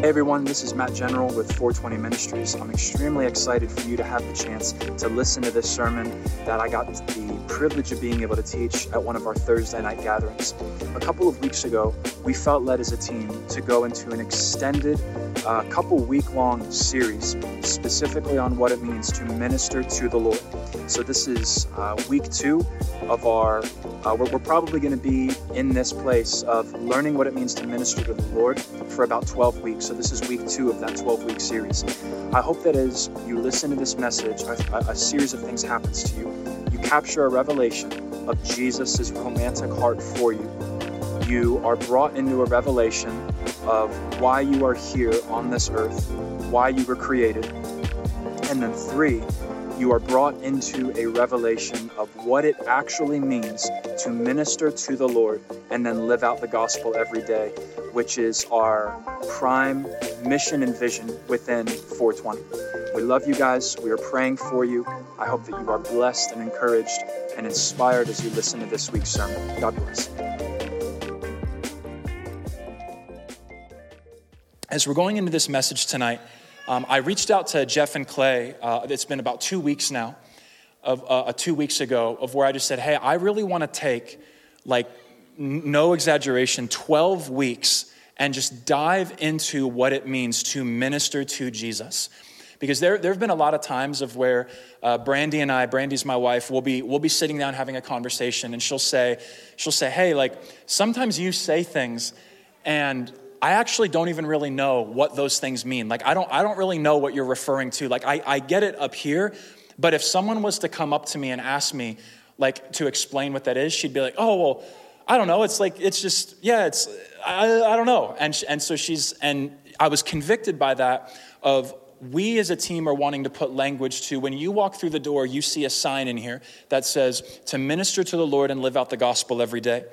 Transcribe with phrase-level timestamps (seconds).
[0.00, 2.54] Hey everyone, this is Matt General with 420 Ministries.
[2.54, 6.58] I'm extremely excited for you to have the chance to listen to this sermon that
[6.58, 10.02] I got the privilege of being able to teach at one of our Thursday night
[10.02, 10.54] gatherings.
[10.94, 14.20] A couple of weeks ago, we felt led as a team to go into an
[14.20, 14.98] extended,
[15.44, 20.40] uh, couple week long series specifically on what it means to minister to the Lord.
[20.86, 22.64] So, this is uh, week two
[23.02, 23.62] of our,
[24.06, 27.52] uh, we're, we're probably going to be in this place of learning what it means
[27.56, 29.86] to minister to the Lord for about 12 weeks.
[29.86, 31.84] So, this is week two of that 12 week series.
[32.34, 36.02] I hope that as you listen to this message, a, a series of things happens
[36.04, 36.64] to you.
[36.72, 37.92] You capture a revelation
[38.28, 40.50] of Jesus' romantic heart for you.
[41.26, 43.10] You are brought into a revelation
[43.64, 43.90] of
[44.20, 46.10] why you are here on this earth,
[46.50, 47.46] why you were created.
[48.50, 49.22] And then, three,
[49.80, 55.08] you are brought into a revelation of what it actually means to minister to the
[55.08, 57.48] Lord and then live out the gospel every day,
[57.94, 59.02] which is our
[59.38, 59.86] prime
[60.22, 62.42] mission and vision within 420.
[62.94, 63.74] We love you guys.
[63.82, 64.84] We are praying for you.
[65.18, 67.00] I hope that you are blessed and encouraged
[67.38, 69.60] and inspired as you listen to this week's sermon.
[69.62, 70.10] God bless.
[74.68, 76.20] As we're going into this message tonight,
[76.68, 78.54] um, I reached out to Jeff and Clay.
[78.60, 80.16] Uh, it's been about two weeks now,
[80.82, 83.62] of uh, uh two weeks ago, of where I just said, "Hey, I really want
[83.62, 84.20] to take,
[84.64, 84.88] like,
[85.38, 91.50] n- no exaggeration, 12 weeks and just dive into what it means to minister to
[91.50, 92.08] Jesus."
[92.58, 94.46] Because there, there have been a lot of times of where
[94.82, 97.80] uh, Brandy and I, Brandy's my wife, we'll be, we'll be sitting down having a
[97.80, 99.18] conversation, and she'll say,
[99.56, 100.34] she'll say, "Hey, like,
[100.66, 102.12] sometimes you say things,
[102.64, 103.10] and
[103.42, 105.88] I actually don't even really know what those things mean.
[105.88, 107.88] Like, I don't, I don't really know what you're referring to.
[107.88, 109.34] Like, I, I get it up here,
[109.78, 111.96] but if someone was to come up to me and ask me,
[112.36, 114.64] like, to explain what that is, she'd be like, oh, well,
[115.06, 115.42] I don't know.
[115.42, 116.88] It's like, it's just, yeah, it's,
[117.24, 118.14] I, I don't know.
[118.18, 122.88] And, and so she's, and I was convicted by that of we as a team
[122.88, 125.70] are wanting to put language to when you walk through the door, you see a
[125.70, 129.42] sign in here that says to minister to the Lord and live out the gospel
[129.42, 129.84] every day.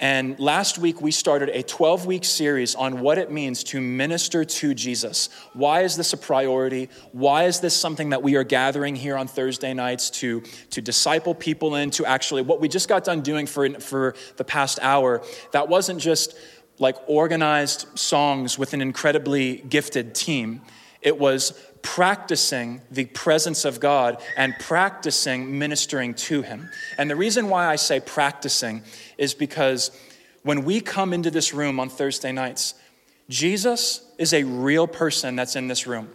[0.00, 4.46] And last week, we started a 12 week series on what it means to minister
[4.46, 5.28] to Jesus.
[5.52, 6.88] Why is this a priority?
[7.12, 10.40] Why is this something that we are gathering here on Thursday nights to,
[10.70, 11.90] to disciple people in?
[11.90, 15.22] To actually, what we just got done doing for, for the past hour,
[15.52, 16.34] that wasn't just
[16.78, 20.62] like organized songs with an incredibly gifted team.
[21.02, 26.70] It was practicing the presence of God and practicing ministering to Him.
[26.98, 28.82] And the reason why I say practicing
[29.20, 29.92] is because
[30.42, 32.74] when we come into this room on Thursday nights,
[33.28, 36.08] Jesus is a real person that's in this room.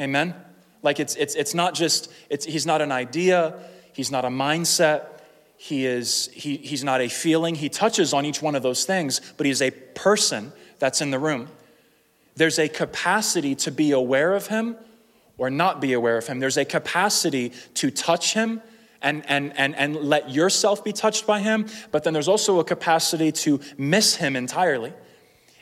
[0.00, 0.34] Amen?
[0.82, 3.54] Like it's, it's, it's not just, it's, he's not an idea,
[3.94, 5.06] he's not a mindset,
[5.56, 7.56] he is, he, he's not a feeling.
[7.56, 11.18] He touches on each one of those things, but he's a person that's in the
[11.18, 11.48] room.
[12.36, 14.76] There's a capacity to be aware of him
[15.38, 16.38] or not be aware of him.
[16.38, 18.62] There's a capacity to touch him
[19.02, 22.64] and, and, and, and let yourself be touched by him, but then there's also a
[22.64, 24.92] capacity to miss him entirely.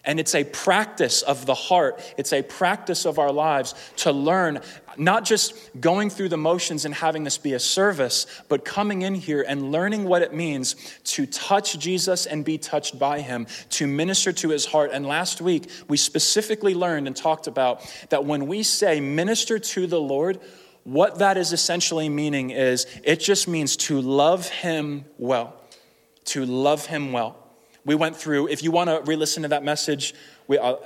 [0.06, 4.60] And it's a practice of the heart, it's a practice of our lives to learn,
[4.96, 9.16] not just going through the motions and having this be a service, but coming in
[9.16, 13.88] here and learning what it means to touch Jesus and be touched by him, to
[13.88, 14.90] minister to his heart.
[14.92, 19.88] And last week, we specifically learned and talked about that when we say minister to
[19.88, 20.38] the Lord,
[20.86, 25.60] what that is essentially meaning is it just means to love him well.
[26.26, 27.36] To love him well.
[27.84, 30.14] We went through, if you want to re listen to that message,
[30.46, 30.76] we, uh,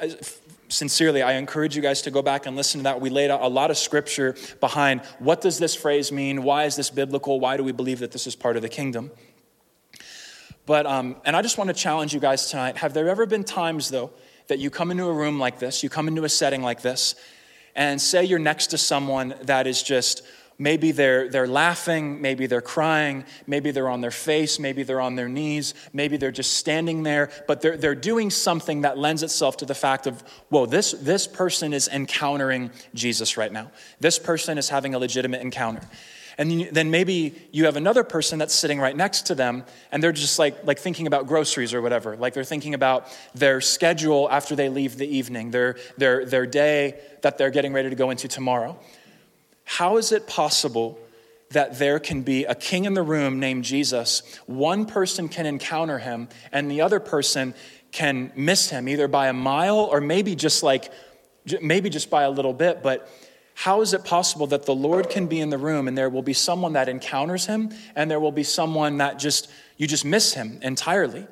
[0.68, 3.02] sincerely, I encourage you guys to go back and listen to that.
[3.02, 6.44] We laid out a lot of scripture behind what does this phrase mean?
[6.44, 7.38] Why is this biblical?
[7.38, 9.10] Why do we believe that this is part of the kingdom?
[10.64, 12.78] But, um, and I just want to challenge you guys tonight.
[12.78, 14.12] Have there ever been times, though,
[14.46, 17.16] that you come into a room like this, you come into a setting like this,
[17.74, 20.22] and say you're next to someone that is just
[20.60, 25.16] Maybe they're, they're laughing, maybe they're crying, maybe they're on their face, maybe they're on
[25.16, 29.56] their knees, maybe they're just standing there, but they're, they're doing something that lends itself
[29.56, 30.20] to the fact of,
[30.50, 33.70] whoa, this, this person is encountering Jesus right now.
[34.00, 35.80] This person is having a legitimate encounter.
[36.40, 40.10] And then maybe you have another person that's sitting right next to them, and they're
[40.10, 42.16] just like, like thinking about groceries or whatever.
[42.16, 46.98] Like they're thinking about their schedule after they leave the evening, their, their, their day
[47.20, 48.78] that they're getting ready to go into tomorrow.
[49.64, 50.98] How is it possible
[51.50, 54.22] that there can be a king in the room named Jesus?
[54.46, 57.52] One person can encounter him, and the other person
[57.92, 60.90] can miss him either by a mile or maybe just like,
[61.60, 62.82] maybe just by a little bit.
[62.82, 63.10] But
[63.60, 66.22] how is it possible that the Lord can be in the room and there will
[66.22, 70.32] be someone that encounters him and there will be someone that just, you just miss
[70.32, 71.26] him entirely?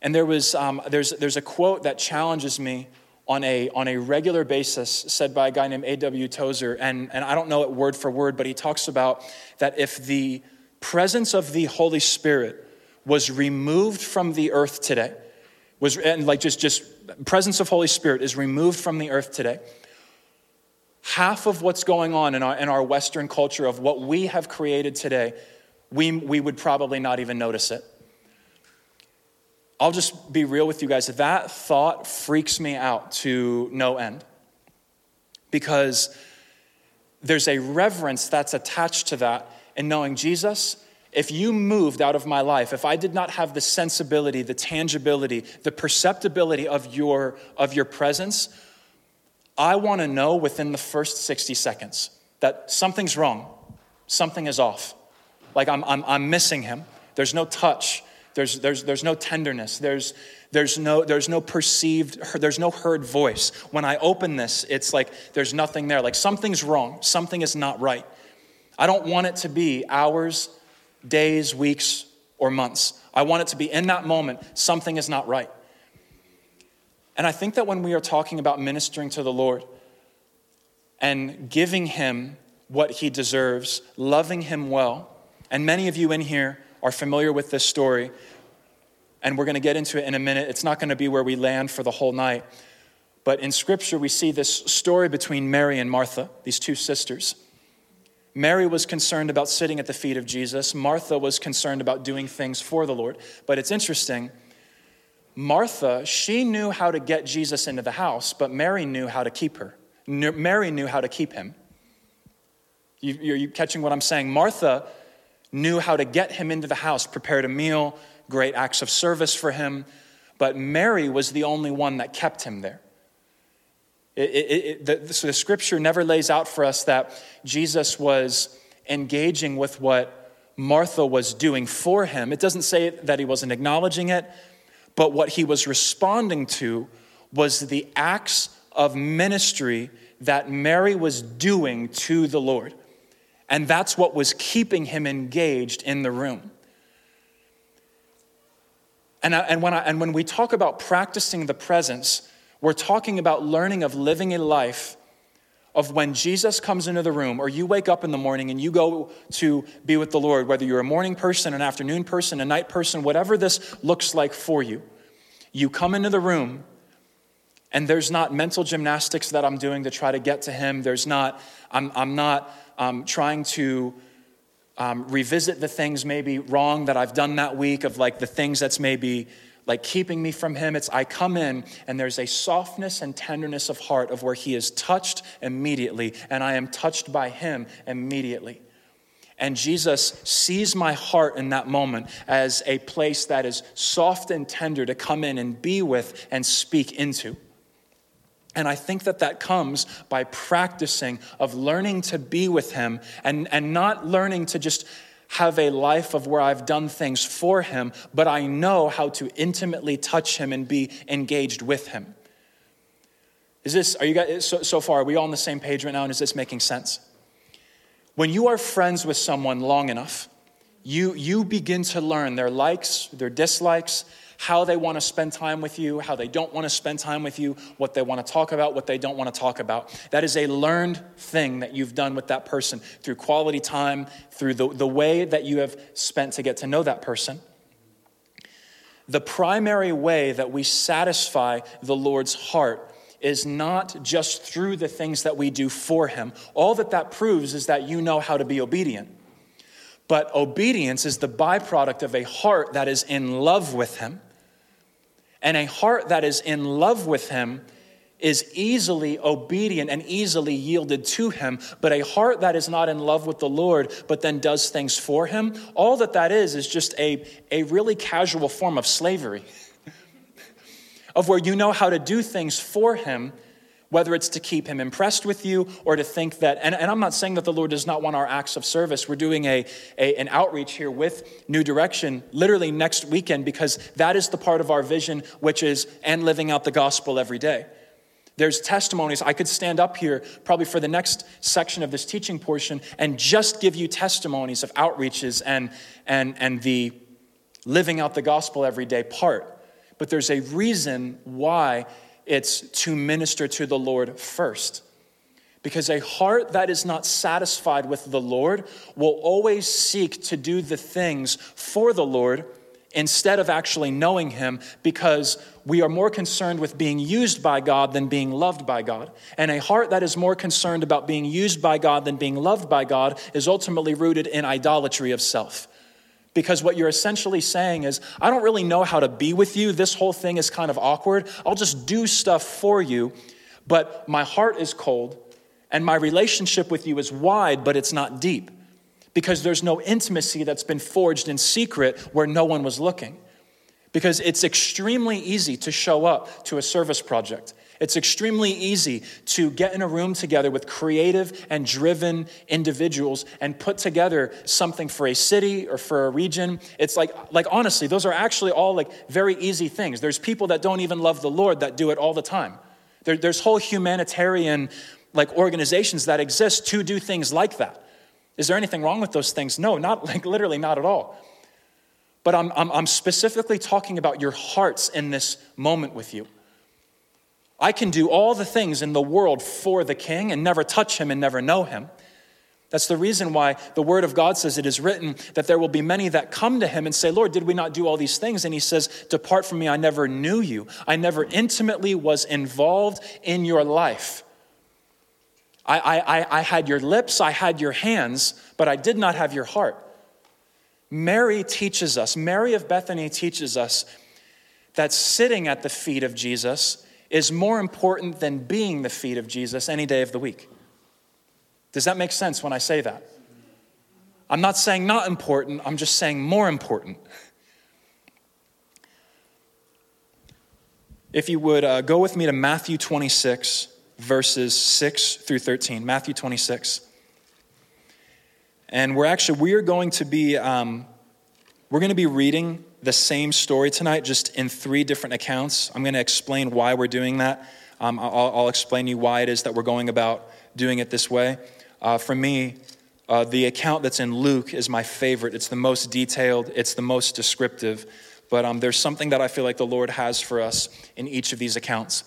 [0.00, 2.86] And there was, um, there's, there's a quote that challenges me
[3.26, 6.28] on a, on a regular basis, said by a guy named A.W.
[6.28, 6.74] Tozer.
[6.74, 9.24] And, and I don't know it word for word, but he talks about
[9.58, 10.40] that if the
[10.78, 12.64] presence of the Holy Spirit
[13.04, 15.14] was removed from the earth today,
[15.80, 16.84] was and like just just
[17.24, 19.58] presence of Holy Spirit is removed from the earth today.
[21.02, 24.48] Half of what's going on in our in our Western culture of what we have
[24.48, 25.32] created today,
[25.90, 27.84] we, we would probably not even notice it.
[29.80, 31.06] I'll just be real with you guys.
[31.06, 34.24] That thought freaks me out to no end.
[35.50, 36.16] Because
[37.22, 42.26] there's a reverence that's attached to that in knowing Jesus, if you moved out of
[42.26, 47.38] my life, if I did not have the sensibility, the tangibility, the perceptibility of your,
[47.56, 48.48] of your presence,
[49.58, 52.10] I want to know within the first 60 seconds
[52.40, 53.52] that something's wrong,
[54.06, 54.94] something is off.
[55.54, 56.84] Like I'm, I'm, I'm missing him.
[57.16, 60.14] There's no touch, there's, there's, there's no tenderness, there's,
[60.52, 63.50] there's, no, there's no perceived, there's no heard voice.
[63.72, 66.00] When I open this, it's like there's nothing there.
[66.00, 68.06] Like something's wrong, something is not right.
[68.78, 70.48] I don't want it to be hours,
[71.06, 72.06] days, weeks,
[72.38, 73.02] or months.
[73.12, 75.50] I want it to be in that moment, something is not right.
[77.18, 79.64] And I think that when we are talking about ministering to the Lord
[81.00, 82.36] and giving Him
[82.68, 85.10] what He deserves, loving Him well,
[85.50, 88.12] and many of you in here are familiar with this story,
[89.20, 90.48] and we're going to get into it in a minute.
[90.48, 92.44] It's not going to be where we land for the whole night.
[93.24, 97.34] But in Scripture, we see this story between Mary and Martha, these two sisters.
[98.32, 100.72] Mary was concerned about sitting at the feet of Jesus.
[100.72, 103.18] Martha was concerned about doing things for the Lord.
[103.46, 104.30] But it's interesting.
[105.38, 109.30] Martha, she knew how to get Jesus into the house, but Mary knew how to
[109.30, 109.76] keep her.
[110.04, 111.54] Mary knew how to keep him.
[112.98, 114.32] You, are catching what I'm saying?
[114.32, 114.88] Martha
[115.52, 117.96] knew how to get him into the house, prepared a meal,
[118.28, 119.84] great acts of service for him,
[120.38, 122.80] but Mary was the only one that kept him there.
[124.16, 127.12] It, it, it, the, so the scripture never lays out for us that
[127.44, 128.58] Jesus was
[128.88, 132.32] engaging with what Martha was doing for him.
[132.32, 134.28] It doesn't say that he wasn't acknowledging it,
[134.98, 136.88] but what he was responding to
[137.32, 139.90] was the acts of ministry
[140.20, 142.74] that Mary was doing to the Lord.
[143.48, 146.50] And that's what was keeping him engaged in the room.
[149.22, 152.28] And, and, when, I, and when we talk about practicing the presence,
[152.60, 154.96] we're talking about learning of living a life
[155.78, 158.60] of when Jesus comes into the room, or you wake up in the morning and
[158.60, 162.40] you go to be with the Lord, whether you're a morning person, an afternoon person,
[162.40, 164.82] a night person, whatever this looks like for you.
[165.52, 166.64] You come into the room,
[167.70, 170.82] and there's not mental gymnastics that I'm doing to try to get to Him.
[170.82, 171.40] There's not,
[171.70, 173.94] I'm, I'm not um, trying to
[174.78, 178.58] um, revisit the things maybe wrong that I've done that week, of like the things
[178.58, 179.28] that's maybe
[179.68, 180.74] like keeping me from him.
[180.74, 184.54] It's I come in and there's a softness and tenderness of heart of where he
[184.54, 188.62] is touched immediately and I am touched by him immediately.
[189.38, 194.48] And Jesus sees my heart in that moment as a place that is soft and
[194.48, 197.36] tender to come in and be with and speak into.
[198.56, 203.46] And I think that that comes by practicing of learning to be with him and,
[203.52, 204.84] and not learning to just
[205.28, 209.28] have a life of where I've done things for him, but I know how to
[209.36, 212.14] intimately touch him and be engaged with him.
[213.64, 215.84] Is this, are you guys, so, so far, are we all on the same page
[215.84, 216.04] right now?
[216.04, 217.00] And is this making sense?
[218.14, 220.28] When you are friends with someone long enough,
[220.82, 224.04] you, you begin to learn their likes, their dislikes,
[224.38, 227.24] how they want to spend time with you, how they don't want to spend time
[227.24, 229.92] with you, what they want to talk about, what they don't want to talk about.
[230.12, 234.54] That is a learned thing that you've done with that person through quality time, through
[234.54, 237.40] the, the way that you have spent to get to know that person.
[239.08, 245.24] The primary way that we satisfy the Lord's heart is not just through the things
[245.24, 246.32] that we do for Him.
[246.54, 249.08] All that that proves is that you know how to be obedient.
[250.06, 254.20] But obedience is the byproduct of a heart that is in love with Him.
[255.42, 257.62] And a heart that is in love with him
[258.18, 261.60] is easily obedient and easily yielded to him.
[261.80, 264.98] But a heart that is not in love with the Lord, but then does things
[264.98, 269.44] for him, all that that is is just a, a really casual form of slavery.
[271.16, 273.32] of where you know how to do things for him
[273.90, 277.00] whether it's to keep him impressed with you or to think that, and, and I'm
[277.00, 279.08] not saying that the Lord does not want our acts of service.
[279.08, 279.64] We're doing a,
[279.96, 284.60] a, an outreach here with New Direction literally next weekend because that is the part
[284.60, 287.66] of our vision, which is, and living out the gospel every day.
[288.36, 289.20] There's testimonies.
[289.20, 293.18] I could stand up here probably for the next section of this teaching portion and
[293.18, 295.70] just give you testimonies of outreaches and,
[296.06, 296.92] and, and the
[297.64, 299.60] living out the gospel every day part.
[299.98, 301.86] But there's a reason why
[302.28, 304.82] it's to minister to the Lord first.
[305.62, 310.62] Because a heart that is not satisfied with the Lord will always seek to do
[310.62, 312.44] the things for the Lord
[312.92, 317.92] instead of actually knowing Him because we are more concerned with being used by God
[317.92, 319.10] than being loved by God.
[319.36, 322.68] And a heart that is more concerned about being used by God than being loved
[322.70, 325.68] by God is ultimately rooted in idolatry of self.
[326.38, 329.72] Because what you're essentially saying is, I don't really know how to be with you.
[329.72, 331.28] This whole thing is kind of awkward.
[331.44, 333.12] I'll just do stuff for you,
[333.66, 335.18] but my heart is cold
[335.72, 338.52] and my relationship with you is wide, but it's not deep
[339.14, 343.18] because there's no intimacy that's been forged in secret where no one was looking.
[343.92, 347.52] Because it's extremely easy to show up to a service project.
[347.80, 353.58] It's extremely easy to get in a room together with creative and driven individuals and
[353.58, 356.60] put together something for a city or for a region.
[356.78, 360.00] It's like, like honestly, those are actually all like very easy things.
[360.00, 362.58] There's people that don't even love the Lord that do it all the time.
[363.04, 364.70] There, there's whole humanitarian
[365.12, 367.84] like organizations that exist to do things like that.
[368.36, 369.58] Is there anything wrong with those things?
[369.58, 371.16] No, not like literally not at all.
[372.24, 376.26] But I'm, I'm, I'm specifically talking about your hearts in this moment with you.
[377.60, 380.98] I can do all the things in the world for the king and never touch
[380.98, 381.90] him and never know him.
[382.70, 385.68] That's the reason why the word of God says it is written that there will
[385.68, 388.18] be many that come to him and say, Lord, did we not do all these
[388.18, 388.44] things?
[388.44, 390.66] And he says, Depart from me, I never knew you.
[390.86, 394.22] I never intimately was involved in your life.
[395.64, 399.34] I, I, I had your lips, I had your hands, but I did not have
[399.34, 399.76] your heart.
[400.90, 403.84] Mary teaches us, Mary of Bethany teaches us
[404.74, 409.26] that sitting at the feet of Jesus is more important than being the feet of
[409.26, 410.48] Jesus any day of the week.
[411.72, 413.02] Does that make sense when I say that?
[414.30, 416.98] I'm not saying not important, I'm just saying more important.
[421.12, 425.84] If you would uh, go with me to Matthew 26 verses 6 through 13.
[425.84, 426.80] Matthew 26.
[428.68, 430.86] And we're actually, we are going to be, um,
[431.70, 435.70] we're going to be reading the same story tonight, just in three different accounts.
[435.74, 437.48] I'm going to explain why we're doing that.
[437.80, 440.90] Um, I'll, I'll, explain to you why it is that we're going about doing it
[440.90, 441.38] this way.
[441.80, 442.56] Uh, for me,
[443.08, 445.34] uh, the account that's in Luke is my favorite.
[445.34, 447.86] It's the most detailed, it's the most descriptive.
[448.30, 451.32] But um, there's something that I feel like the Lord has for us in each
[451.32, 452.04] of these accounts.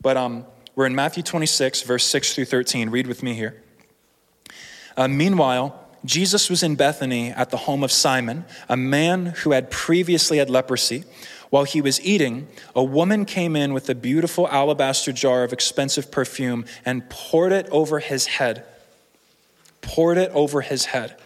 [0.00, 0.44] But um,
[0.76, 2.90] we're in Matthew 26, verse 6 through 13.
[2.90, 3.62] Read with me here.
[4.96, 9.70] Uh, meanwhile, Jesus was in Bethany at the home of Simon, a man who had
[9.70, 11.04] previously had leprosy.
[11.50, 16.10] While he was eating, a woman came in with a beautiful alabaster jar of expensive
[16.10, 18.64] perfume and poured it over his head.
[19.80, 21.16] Poured it over his head.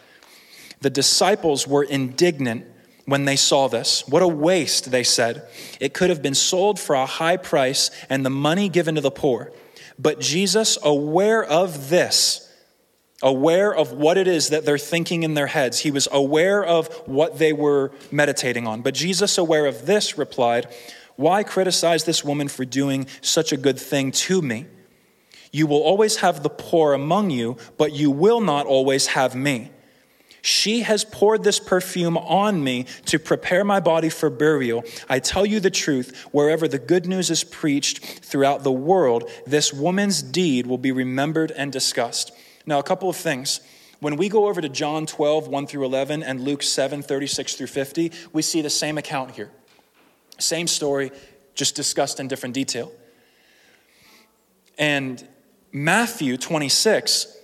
[0.80, 2.66] The disciples were indignant
[3.04, 4.06] when they saw this.
[4.06, 5.48] What a waste, they said.
[5.80, 9.10] It could have been sold for a high price and the money given to the
[9.10, 9.50] poor.
[9.98, 12.47] But Jesus, aware of this,
[13.22, 16.88] aware of what it is that they're thinking in their heads, he was aware of
[17.06, 18.82] what they were meditating on.
[18.82, 20.68] But Jesus, aware of this, replied,
[21.16, 24.66] Why criticize this woman for doing such a good thing to me?
[25.50, 29.70] You will always have the poor among you, but you will not always have me.
[30.40, 34.84] She has poured this perfume on me to prepare my body for burial.
[35.08, 39.72] I tell you the truth, wherever the good news is preached throughout the world, this
[39.72, 42.32] woman's deed will be remembered and discussed.
[42.68, 43.60] Now, a couple of things.
[44.00, 47.66] When we go over to John 12, 1 through 11, and Luke 7, 36 through
[47.66, 49.50] 50, we see the same account here.
[50.38, 51.10] Same story,
[51.54, 52.92] just discussed in different detail.
[54.78, 55.26] And
[55.72, 57.34] Matthew 26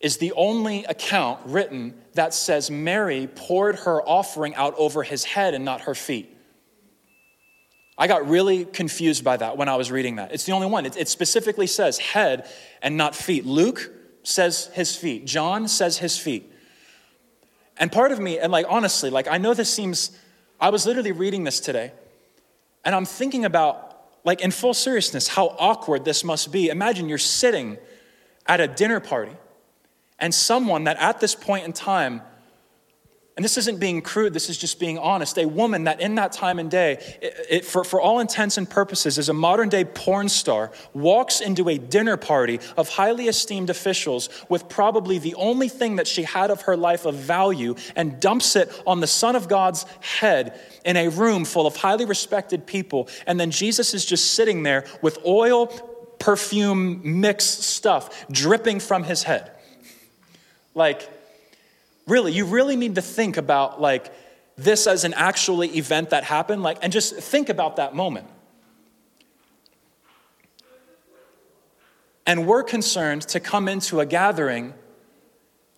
[0.00, 5.54] is the only account written that says Mary poured her offering out over his head
[5.54, 6.36] and not her feet.
[7.96, 10.32] I got really confused by that when I was reading that.
[10.32, 10.84] It's the only one.
[10.84, 12.48] It, it, specifically says head
[12.82, 13.46] and not feet.
[13.46, 13.92] Luke
[14.28, 16.52] says his feet, John says his feet.
[17.78, 20.10] And part of me, and like honestly, like I know this seems,
[20.60, 21.92] I was literally reading this today,
[22.84, 23.84] and I'm thinking about,
[24.24, 26.68] like in full seriousness, how awkward this must be.
[26.68, 27.78] Imagine you're sitting
[28.46, 29.32] at a dinner party
[30.18, 32.20] and someone that at this point in time,
[33.38, 36.32] and this isn't being crude, this is just being honest, a woman that in that
[36.32, 39.84] time and day, it, it, for, for all intents and purposes, is a modern day
[39.84, 45.68] porn star, walks into a dinner party of highly esteemed officials with probably the only
[45.68, 49.36] thing that she had of her life of value and dumps it on the Son
[49.36, 53.08] of God's head in a room full of highly respected people.
[53.24, 55.68] And then Jesus is just sitting there with oil,
[56.18, 59.52] perfume, mixed stuff dripping from his head.
[60.74, 61.08] Like,
[62.08, 64.12] really, you really need to think about like
[64.56, 68.26] this as an actually event that happened, like, and just think about that moment.
[72.26, 74.74] And we're concerned to come into a gathering,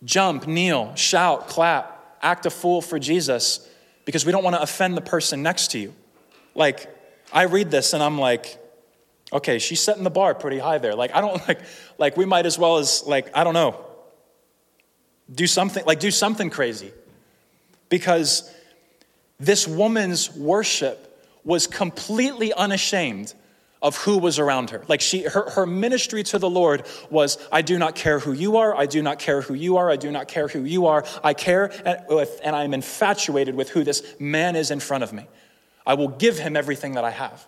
[0.02, 3.68] jump, kneel, shout, clap, act a fool for Jesus
[4.04, 5.94] because we don't want to offend the person next to you.
[6.54, 6.88] Like,
[7.32, 8.58] I read this and I'm like,
[9.32, 10.94] okay, she's setting the bar pretty high there.
[10.94, 11.60] Like, I don't like,
[11.98, 13.84] like, we might as well as, like, I don't know,
[15.34, 16.92] do something, like, do something crazy.
[17.88, 18.52] Because
[19.38, 21.06] this woman's worship
[21.44, 23.34] was completely unashamed
[23.82, 24.84] of who was around her.
[24.88, 28.58] Like she her, her ministry to the Lord was I do not care who you
[28.58, 31.04] are, I do not care who you are, I do not care who you are.
[31.24, 35.26] I care and, and I'm infatuated with who this man is in front of me.
[35.86, 37.46] I will give him everything that I have.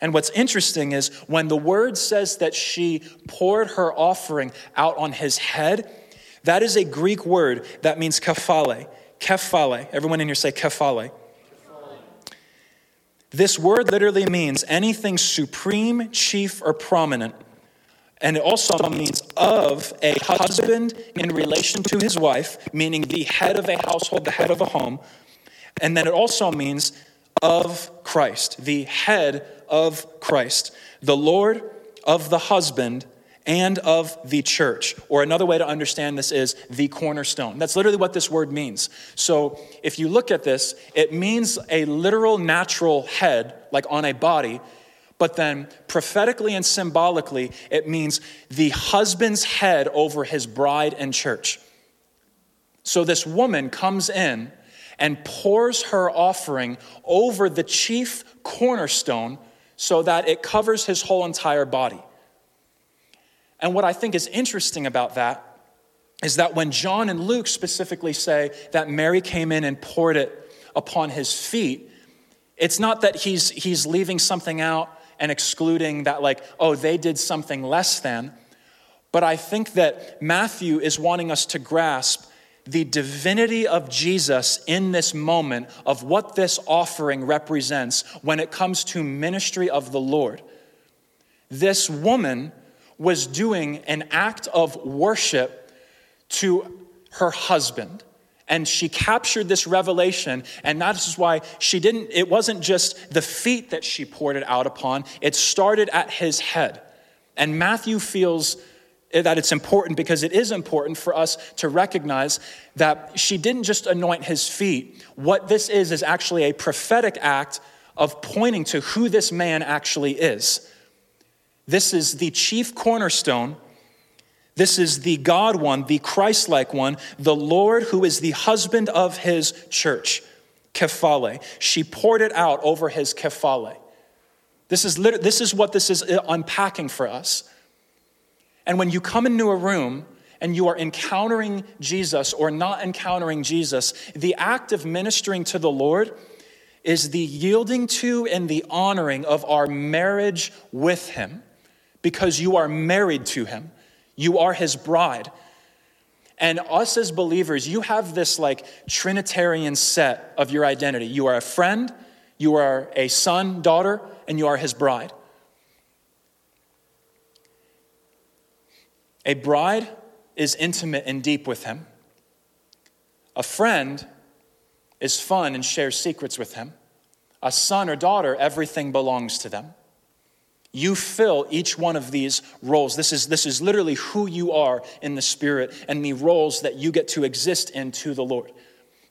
[0.00, 5.12] And what's interesting is when the word says that she poured her offering out on
[5.12, 5.88] his head,
[6.44, 8.86] that is a Greek word that means kephale.
[9.18, 9.88] Kephale.
[9.92, 11.10] Everyone in here say kephale.
[13.30, 17.34] This word literally means anything supreme, chief, or prominent.
[18.20, 23.58] And it also means of a husband in relation to his wife, meaning the head
[23.58, 25.00] of a household, the head of a home.
[25.80, 26.92] And then it also means
[27.42, 30.70] of Christ, the head of Christ,
[31.02, 31.62] the Lord
[32.04, 33.04] of the husband
[33.46, 34.94] and of the church.
[35.08, 37.58] Or another way to understand this is the cornerstone.
[37.58, 38.90] That's literally what this word means.
[39.14, 44.12] So if you look at this, it means a literal natural head, like on a
[44.12, 44.60] body.
[45.18, 51.60] But then prophetically and symbolically, it means the husband's head over his bride and church.
[52.82, 54.52] So this woman comes in
[54.98, 59.38] and pours her offering over the chief cornerstone
[59.76, 62.00] so that it covers his whole entire body.
[63.64, 65.42] And what I think is interesting about that
[66.22, 70.52] is that when John and Luke specifically say that Mary came in and poured it
[70.76, 71.90] upon his feet,
[72.58, 77.18] it's not that he's, he's leaving something out and excluding that, like, oh, they did
[77.18, 78.34] something less than.
[79.12, 82.30] But I think that Matthew is wanting us to grasp
[82.66, 88.84] the divinity of Jesus in this moment of what this offering represents when it comes
[88.84, 90.42] to ministry of the Lord.
[91.48, 92.52] This woman
[92.98, 95.70] was doing an act of worship
[96.28, 98.02] to her husband.
[98.46, 103.22] And she captured this revelation, and that is why she didn't, it wasn't just the
[103.22, 106.82] feet that she poured it out upon, it started at his head.
[107.36, 108.58] And Matthew feels
[109.12, 112.40] that it's important because it is important for us to recognize
[112.76, 115.04] that she didn't just anoint his feet.
[115.14, 117.60] What this is, is actually a prophetic act
[117.96, 120.68] of pointing to who this man actually is.
[121.66, 123.56] This is the chief cornerstone.
[124.56, 128.88] This is the God one, the Christ like one, the Lord who is the husband
[128.88, 130.22] of his church,
[130.74, 131.42] kephale.
[131.58, 133.76] She poured it out over his kephale.
[134.68, 137.44] This is, lit- this is what this is uh, unpacking for us.
[138.66, 140.06] And when you come into a room
[140.40, 145.70] and you are encountering Jesus or not encountering Jesus, the act of ministering to the
[145.70, 146.16] Lord
[146.84, 151.42] is the yielding to and the honoring of our marriage with Him
[152.04, 153.72] because you are married to him.
[154.14, 155.32] You are his bride.
[156.36, 161.06] And us as believers, you have this like Trinitarian set of your identity.
[161.06, 161.90] You are a friend,
[162.36, 165.14] you are a son, daughter, and you are his bride.
[169.24, 169.88] A bride
[170.36, 171.86] is intimate and deep with him.
[173.34, 174.06] A friend
[175.00, 176.74] is fun and shares secrets with him.
[177.42, 179.72] A son or daughter, everything belongs to them.
[180.76, 182.96] You fill each one of these roles.
[182.96, 186.74] This is, this is literally who you are in the Spirit and the roles that
[186.74, 188.50] you get to exist in to the Lord.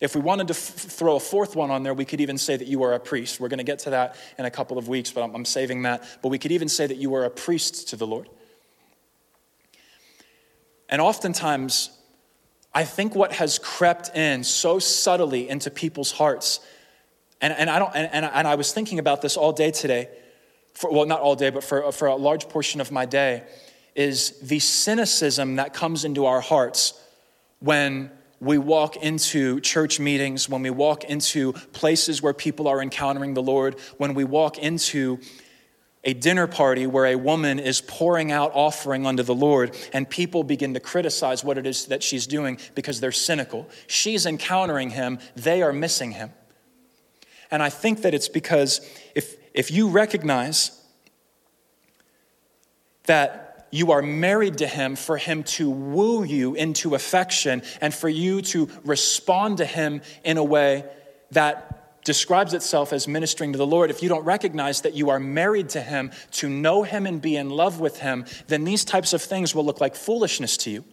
[0.01, 2.57] If we wanted to f- throw a fourth one on there, we could even say
[2.57, 3.39] that you are a priest.
[3.39, 5.83] We're going to get to that in a couple of weeks, but I'm, I'm saving
[5.83, 6.03] that.
[6.21, 8.27] But we could even say that you are a priest to the Lord.
[10.89, 11.97] And oftentimes,
[12.73, 16.59] I think what has crept in so subtly into people's hearts,
[17.39, 20.09] and, and, I, don't, and, and, and I was thinking about this all day today
[20.73, 23.43] for, well, not all day, but for, for a large portion of my day,
[23.95, 26.99] is the cynicism that comes into our hearts
[27.59, 33.33] when we walk into church meetings, when we walk into places where people are encountering
[33.33, 35.19] the Lord, when we walk into
[36.03, 40.43] a dinner party where a woman is pouring out offering unto the Lord, and people
[40.43, 43.69] begin to criticize what it is that she's doing because they're cynical.
[43.87, 46.31] She's encountering him, they are missing him.
[47.49, 48.81] And I think that it's because
[49.15, 50.79] if, if you recognize
[53.05, 58.07] that you are married to him for him to woo you into affection and for
[58.07, 60.85] you to respond to him in a way
[61.31, 65.19] that describes itself as ministering to the Lord, if you don't recognize that you are
[65.19, 69.13] married to Him, to know Him and be in love with Him, then these types
[69.13, 70.83] of things will look like foolishness to you.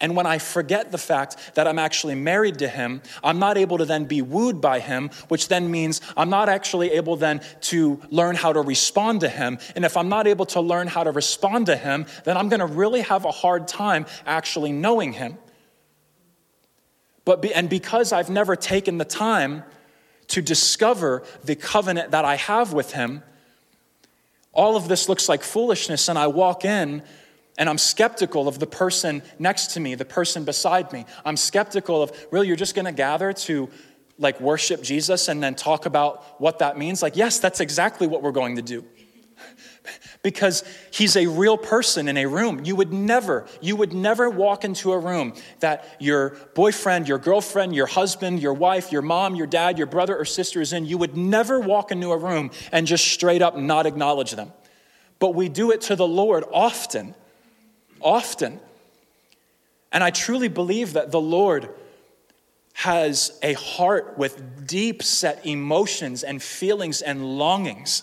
[0.00, 3.78] And when I forget the fact that I'm actually married to him, I'm not able
[3.78, 8.00] to then be wooed by him, which then means I'm not actually able then to
[8.10, 9.58] learn how to respond to him.
[9.74, 12.60] And if I'm not able to learn how to respond to him, then I'm going
[12.60, 15.36] to really have a hard time actually knowing him.
[17.24, 19.64] But be, and because I've never taken the time
[20.28, 23.24] to discover the covenant that I have with him,
[24.52, 27.02] all of this looks like foolishness, and I walk in
[27.58, 31.04] and I'm skeptical of the person next to me, the person beside me.
[31.24, 33.68] I'm skeptical of, really, you're just gonna gather to
[34.18, 37.02] like worship Jesus and then talk about what that means?
[37.02, 38.84] Like, yes, that's exactly what we're going to do.
[40.22, 42.64] because he's a real person in a room.
[42.64, 47.74] You would never, you would never walk into a room that your boyfriend, your girlfriend,
[47.74, 50.84] your husband, your wife, your mom, your dad, your brother or sister is in.
[50.84, 54.52] You would never walk into a room and just straight up not acknowledge them.
[55.20, 57.14] But we do it to the Lord often
[58.00, 58.60] often.
[59.92, 61.68] And I truly believe that the Lord
[62.74, 68.02] has a heart with deep set emotions and feelings and longings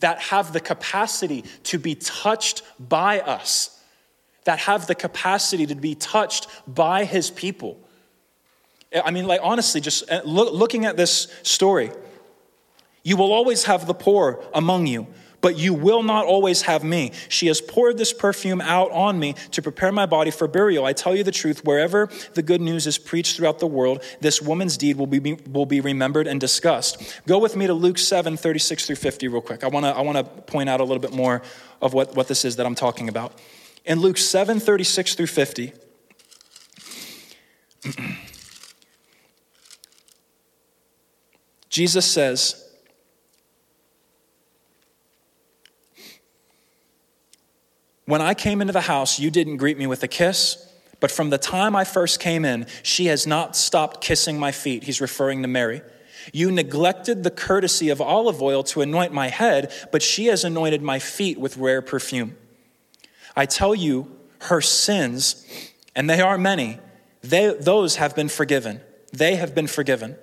[0.00, 3.80] that have the capacity to be touched by us,
[4.44, 7.78] that have the capacity to be touched by his people.
[9.04, 11.90] I mean, like, honestly, just uh, look, looking at this story,
[13.02, 15.06] you will always have the poor among you
[15.42, 17.12] but you will not always have me.
[17.28, 20.86] She has poured this perfume out on me to prepare my body for burial.
[20.86, 24.40] I tell you the truth, wherever the good news is preached throughout the world, this
[24.40, 27.20] woman's deed will be, will be remembered and discussed.
[27.26, 29.62] Go with me to Luke 7, 36 through 50, real quick.
[29.64, 31.42] I want to I wanna point out a little bit more
[31.82, 33.38] of what, what this is that I'm talking about.
[33.84, 35.72] In Luke 7, 36 through 50,
[41.68, 42.61] Jesus says,
[48.12, 50.70] When I came into the house, you didn't greet me with a kiss,
[51.00, 54.84] but from the time I first came in, she has not stopped kissing my feet.
[54.84, 55.80] He's referring to Mary.
[56.30, 60.82] You neglected the courtesy of olive oil to anoint my head, but she has anointed
[60.82, 62.36] my feet with rare perfume.
[63.34, 65.46] I tell you, her sins,
[65.96, 66.80] and they are many,
[67.22, 68.82] they, those have been forgiven.
[69.14, 70.16] They have been forgiven.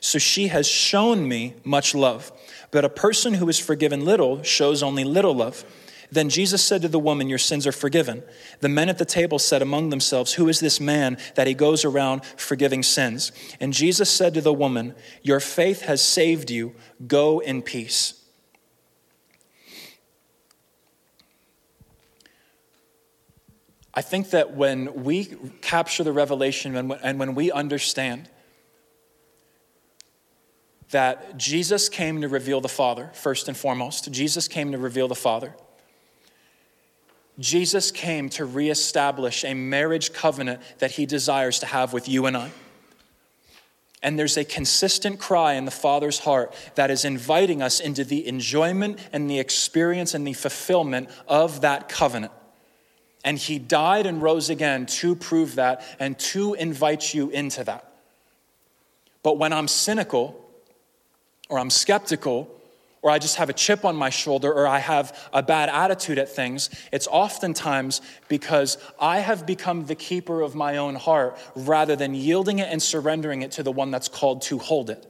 [0.00, 2.32] So she has shown me much love.
[2.72, 5.64] But a person who is forgiven little shows only little love.
[6.10, 8.22] Then Jesus said to the woman, Your sins are forgiven.
[8.60, 11.84] The men at the table said among themselves, Who is this man that he goes
[11.84, 13.32] around forgiving sins?
[13.60, 16.74] And Jesus said to the woman, Your faith has saved you.
[17.06, 18.22] Go in peace.
[23.94, 25.24] I think that when we
[25.62, 28.28] capture the revelation and when we understand
[30.90, 35.14] that Jesus came to reveal the Father, first and foremost, Jesus came to reveal the
[35.14, 35.54] Father.
[37.38, 42.36] Jesus came to reestablish a marriage covenant that he desires to have with you and
[42.36, 42.50] I.
[44.02, 48.26] And there's a consistent cry in the Father's heart that is inviting us into the
[48.26, 52.32] enjoyment and the experience and the fulfillment of that covenant.
[53.24, 57.90] And he died and rose again to prove that and to invite you into that.
[59.22, 60.40] But when I'm cynical
[61.48, 62.48] or I'm skeptical
[63.06, 66.18] or I just have a chip on my shoulder, or I have a bad attitude
[66.18, 71.94] at things, it's oftentimes because I have become the keeper of my own heart rather
[71.94, 75.06] than yielding it and surrendering it to the one that's called to hold it.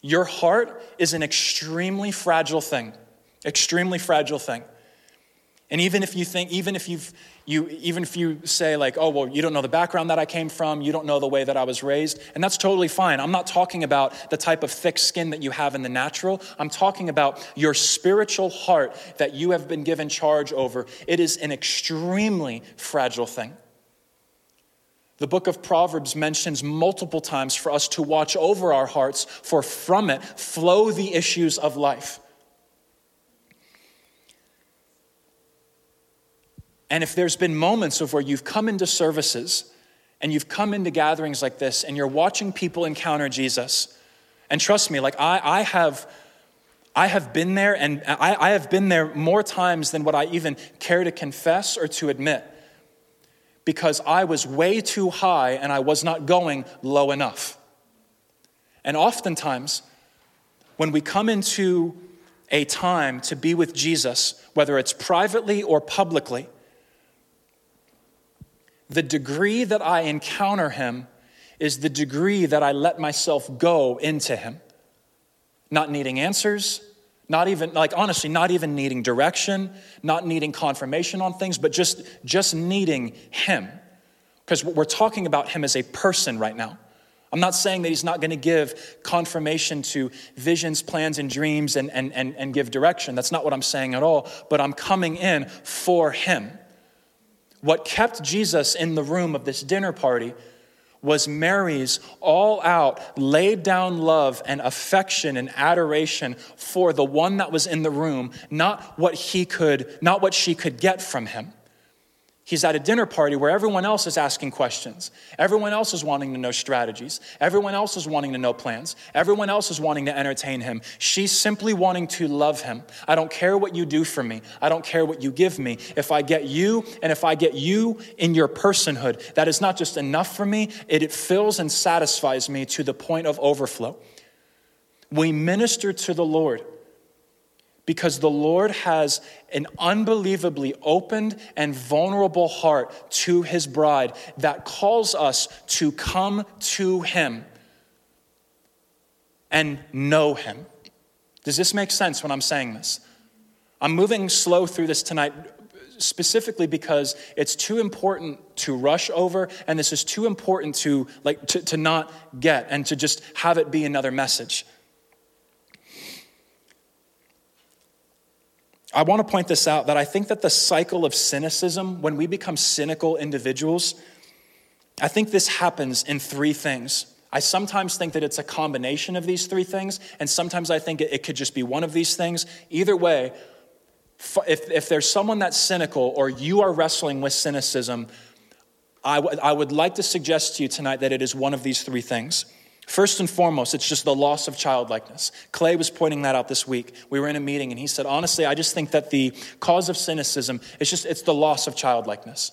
[0.00, 2.94] Your heart is an extremely fragile thing,
[3.44, 4.64] extremely fragile thing.
[5.70, 7.12] And even if you think, even if you've,
[7.44, 10.24] you, even if you say like, oh, well, you don't know the background that I
[10.24, 13.20] came from, you don't know the way that I was raised, and that's totally fine.
[13.20, 16.40] I'm not talking about the type of thick skin that you have in the natural.
[16.58, 20.86] I'm talking about your spiritual heart that you have been given charge over.
[21.06, 23.54] It is an extremely fragile thing.
[25.18, 29.62] The book of Proverbs mentions multiple times for us to watch over our hearts, for
[29.62, 32.20] from it flow the issues of life.
[36.90, 39.72] And if there's been moments of where you've come into services
[40.20, 43.96] and you've come into gatherings like this and you're watching people encounter Jesus,
[44.50, 46.08] and trust me, like I, I have.
[46.96, 50.24] I have been there, and I, I have been there more times than what I
[50.26, 52.44] even care to confess or to admit
[53.68, 57.58] because I was way too high and I was not going low enough.
[58.82, 59.82] And oftentimes,
[60.78, 61.94] when we come into
[62.50, 66.48] a time to be with Jesus, whether it's privately or publicly,
[68.88, 71.06] the degree that I encounter him
[71.58, 74.60] is the degree that I let myself go into Him.
[75.70, 76.80] Not needing answers,
[77.28, 79.72] not even, like honestly, not even needing direction,
[80.02, 83.68] not needing confirmation on things, but just, just needing Him.
[84.44, 86.78] Because we're talking about Him as a person right now.
[87.30, 91.76] I'm not saying that He's not going to give confirmation to visions, plans, and dreams
[91.76, 93.14] and, and, and, and give direction.
[93.14, 96.50] That's not what I'm saying at all, but I'm coming in for Him.
[97.60, 100.34] What kept Jesus in the room of this dinner party
[101.02, 107.52] was Mary's all out, laid down love and affection and adoration for the one that
[107.52, 111.52] was in the room, not what he could, not what she could get from him.
[112.48, 115.10] He's at a dinner party where everyone else is asking questions.
[115.38, 117.20] Everyone else is wanting to know strategies.
[117.40, 118.96] Everyone else is wanting to know plans.
[119.12, 120.80] Everyone else is wanting to entertain him.
[120.96, 122.84] She's simply wanting to love him.
[123.06, 124.40] I don't care what you do for me.
[124.62, 125.76] I don't care what you give me.
[125.94, 129.76] If I get you and if I get you in your personhood, that is not
[129.76, 133.98] just enough for me, it, fills and satisfies me to the point of overflow.
[135.12, 136.64] We minister to the Lord
[137.88, 145.14] because the Lord has an unbelievably opened and vulnerable heart to his bride that calls
[145.14, 147.46] us to come to him
[149.50, 150.66] and know him.
[151.44, 153.00] Does this make sense when I'm saying this?
[153.80, 155.32] I'm moving slow through this tonight
[155.96, 161.46] specifically because it's too important to rush over and this is too important to like
[161.46, 164.66] to, to not get and to just have it be another message
[168.94, 172.16] I want to point this out that I think that the cycle of cynicism, when
[172.16, 173.94] we become cynical individuals,
[175.00, 177.06] I think this happens in three things.
[177.30, 181.02] I sometimes think that it's a combination of these three things, and sometimes I think
[181.02, 182.46] it could just be one of these things.
[182.70, 183.32] Either way,
[184.46, 188.08] if, if there's someone that's cynical or you are wrestling with cynicism,
[189.04, 191.62] I, w- I would like to suggest to you tonight that it is one of
[191.62, 192.46] these three things.
[192.88, 195.30] First and foremost, it's just the loss of childlikeness.
[195.52, 196.94] Clay was pointing that out this week.
[197.10, 199.90] We were in a meeting and he said, honestly, I just think that the cause
[199.90, 202.50] of cynicism is just it's the loss of childlikeness.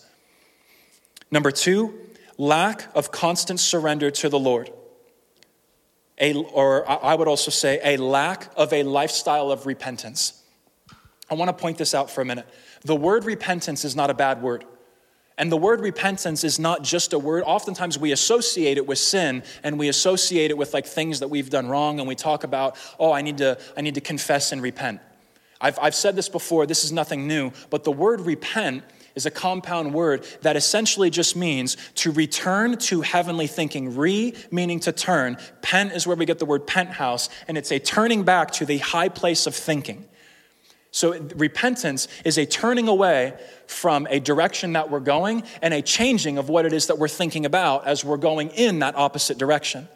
[1.32, 1.98] Number two,
[2.38, 4.72] lack of constant surrender to the Lord.
[6.20, 10.44] A, or I would also say a lack of a lifestyle of repentance.
[11.30, 12.46] I want to point this out for a minute.
[12.84, 14.66] The word repentance is not a bad word.
[15.38, 17.44] And the word repentance is not just a word.
[17.46, 21.50] Oftentimes we associate it with sin and we associate it with like things that we've
[21.50, 24.62] done wrong and we talk about, oh, I need to, I need to confess and
[24.62, 25.02] repent.
[25.60, 28.84] I've, I've said this before, this is nothing new, but the word repent
[29.16, 33.96] is a compound word that essentially just means to return to heavenly thinking.
[33.96, 35.38] Re meaning to turn.
[35.62, 38.78] Pent is where we get the word penthouse, and it's a turning back to the
[38.80, 40.06] high place of thinking.
[40.96, 43.34] So, repentance is a turning away
[43.68, 47.10] from a direction that we're going and a changing of what it is that we're
[47.10, 49.90] thinking about as we're going in that opposite direction.